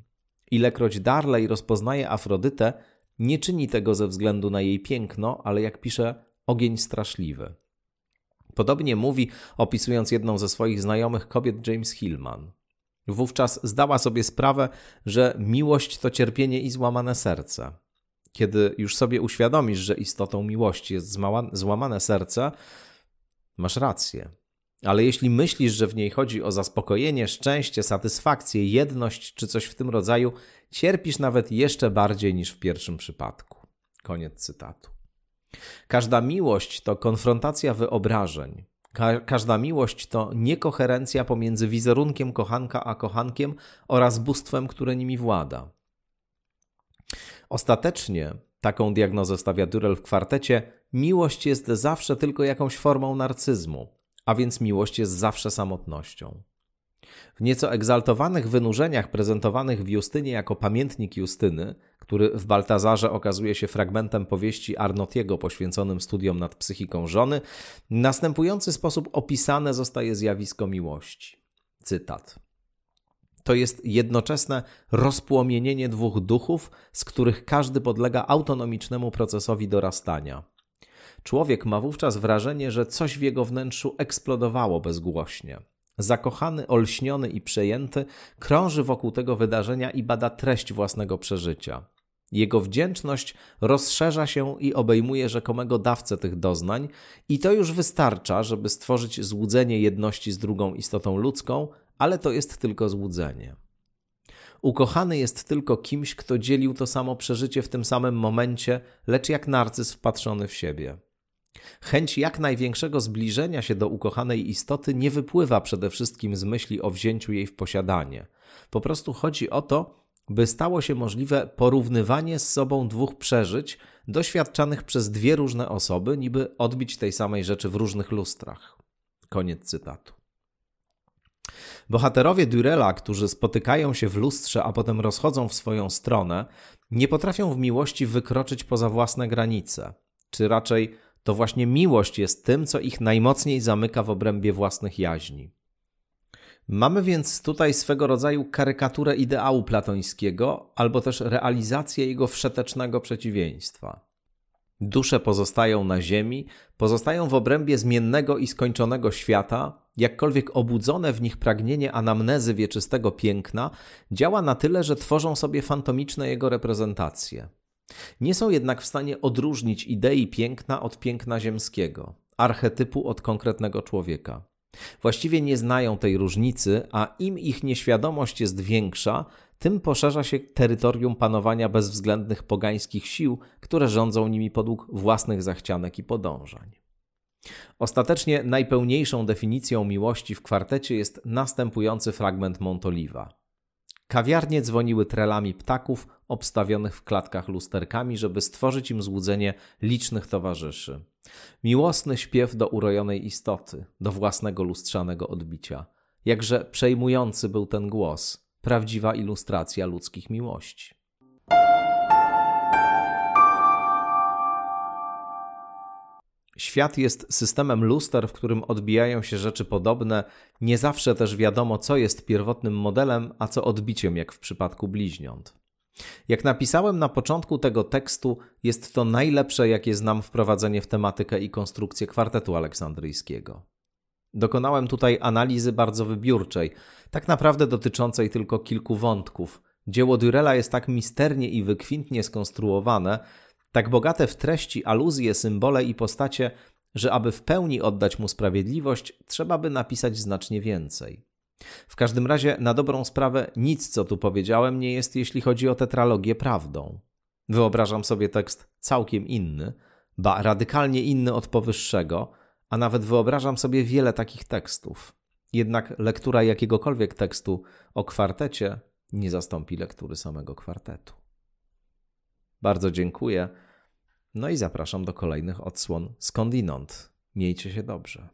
[0.52, 2.74] Ilekroć Darley rozpoznaje Afrodytę,
[3.20, 6.16] nie czyni tego ze względu na jej piękno, ale jak pisze,
[6.48, 7.54] ogień straszliwy.
[8.56, 12.52] Podobnie mówi, opisując jedną ze swoich znajomych kobiet, James Hillman.
[13.14, 14.70] Wówczas zdała sobie sprawę,
[15.06, 17.72] że miłość to cierpienie i złamane serce.
[18.32, 21.18] Kiedy już sobie uświadomisz, że istotą miłości jest
[21.54, 22.52] złamane serce,
[23.58, 24.30] masz rację.
[24.84, 29.76] Ale jeśli myślisz, że w niej chodzi o zaspokojenie, szczęście, satysfakcję, jedność czy coś w
[29.76, 30.34] tym rodzaju,
[30.72, 33.68] cierpisz nawet jeszcze bardziej niż w pierwszym przypadku.
[34.04, 34.90] Koniec cytatu.
[35.88, 38.66] Każda miłość to konfrontacja wyobrażeń.
[39.00, 43.56] Ka każda miłość to niekoherencja pomiędzy wizerunkiem kochanka a kochankiem
[43.88, 45.70] oraz bóstwem, które nimi włada.
[47.50, 54.36] Ostatecznie, taką diagnozę stawia Durel w kwartecie, miłość jest zawsze tylko jakąś formą narcyzmu a
[54.36, 56.44] więc miłość jest zawsze samotnością.
[57.36, 63.68] W nieco egzaltowanych wynurzeniach prezentowanych w Justynie jako pamiętnik Justyny, który w Baltazarze okazuje się
[63.68, 71.38] fragmentem powieści Arnotiego poświęconym studiom nad psychiką żony, w następujący sposób opisane zostaje zjawisko miłości.
[71.84, 72.40] Cytat.
[73.44, 80.44] To jest jednoczesne rozpłomienienie dwóch duchów, z których każdy podlega autonomicznemu procesowi dorastania.
[81.24, 85.60] Człowiek ma wówczas wrażenie, że coś w jego wnętrzu eksplodowało bezgłośnie.
[86.00, 88.06] Zakochany, olśniony i przejęty
[88.40, 91.86] krąży wokół tego wydarzenia i bada treść własnego przeżycia.
[92.32, 96.88] Jego wdzięczność rozszerza się i obejmuje rzekomego dawcę tych doznań,
[97.30, 102.58] i to już wystarcza, żeby stworzyć złudzenie jedności z drugą istotą ludzką, ale to jest
[102.58, 103.56] tylko złudzenie.
[104.62, 109.48] Ukochany jest tylko kimś, kto dzielił to samo przeżycie w tym samym momencie, lecz jak
[109.48, 110.98] narcyz wpatrzony w siebie.
[111.82, 116.90] Chęć jak największego zbliżenia się do ukochanej istoty nie wypływa przede wszystkim z myśli o
[116.90, 118.28] wzięciu jej w posiadanie.
[118.70, 123.78] Po prostu chodzi o to, by stało się możliwe porównywanie z sobą dwóch przeżyć
[124.08, 128.78] doświadczanych przez dwie różne osoby, niby odbić tej samej rzeczy w różnych lustrach.
[129.30, 130.14] Koniec cytatu.
[131.90, 136.46] Bohaterowie Durela, którzy spotykają się w lustrze, a potem rozchodzą w swoją stronę,
[136.92, 139.94] nie potrafią w miłości wykroczyć poza własne granice,
[140.30, 140.98] czy raczej
[141.30, 145.52] to właśnie miłość jest tym, co ich najmocniej zamyka w obrębie własnych jaźni.
[146.68, 154.10] Mamy więc tutaj swego rodzaju karykaturę ideału platońskiego, albo też realizację jego wszetecznego przeciwieństwa.
[154.82, 156.46] Dusze pozostają na ziemi,
[156.78, 163.72] pozostają w obrębie zmiennego i skończonego świata, jakkolwiek obudzone w nich pragnienie anamnezy wieczystego piękna
[164.12, 167.59] działa na tyle, że tworzą sobie fantomiczne jego reprezentacje.
[168.22, 174.42] Nie są jednak w stanie odróżnić idei piękna od piękna ziemskiego, archetypu od konkretnego człowieka.
[175.02, 179.26] Właściwie nie znają tej różnicy, a im ich nieświadomość jest większa,
[179.60, 186.04] tym poszerza się terytorium panowania bezwzględnych pogańskich sił, które rządzą nimi podług własnych zachcianek i
[186.04, 186.72] podążań.
[187.80, 193.40] Ostatecznie najpełniejszą definicją miłości w kwartecie jest następujący fragment Montoliva.
[194.08, 201.06] Kawiarnie dzwoniły trelami ptaków obstawionych w klatkach lusterkami, żeby stworzyć im złudzenie licznych towarzyszy.
[201.64, 205.86] Miłosny śpiew do urojonej istoty, do własnego lustrzanego odbicia.
[206.26, 211.00] Jakże przejmujący był ten głos, prawdziwa ilustracja ludzkich miłości.
[216.58, 220.24] Świat jest systemem luster, w którym odbijają się rzeczy podobne.
[220.62, 225.59] Nie zawsze też wiadomo, co jest pierwotnym modelem, a co odbiciem, jak w przypadku bliźniąt.
[226.28, 231.50] Jak napisałem na początku tego tekstu, jest to najlepsze, jakie znam wprowadzenie w tematykę i
[231.50, 233.66] konstrukcję kwartetu aleksandryjskiego.
[234.34, 236.72] Dokonałem tutaj analizy bardzo wybiórczej,
[237.12, 239.62] tak naprawdę dotyczącej tylko kilku wątków.
[239.88, 243.20] Dzieło Durella jest tak misternie i wykwintnie skonstruowane,
[243.72, 246.52] tak bogate w treści, aluzje, symbole i postacie,
[246.96, 251.29] że aby w pełni oddać mu sprawiedliwość, trzeba by napisać znacznie więcej.
[251.88, 255.76] W każdym razie, na dobrą sprawę, nic, co tu powiedziałem, nie jest, jeśli chodzi o
[255.76, 257.00] tetralogię, prawdą.
[257.50, 259.74] Wyobrażam sobie tekst całkiem inny,
[260.18, 262.32] ba radykalnie inny od powyższego,
[262.70, 265.14] a nawet wyobrażam sobie wiele takich tekstów.
[265.54, 267.64] Jednak lektura jakiegokolwiek tekstu
[267.94, 268.80] o kwartecie
[269.14, 271.14] nie zastąpi lektury samego kwartetu.
[272.62, 273.50] Bardzo dziękuję.
[274.34, 277.12] No i zapraszam do kolejnych odsłon skądinąd.
[277.36, 278.30] Miejcie się dobrze.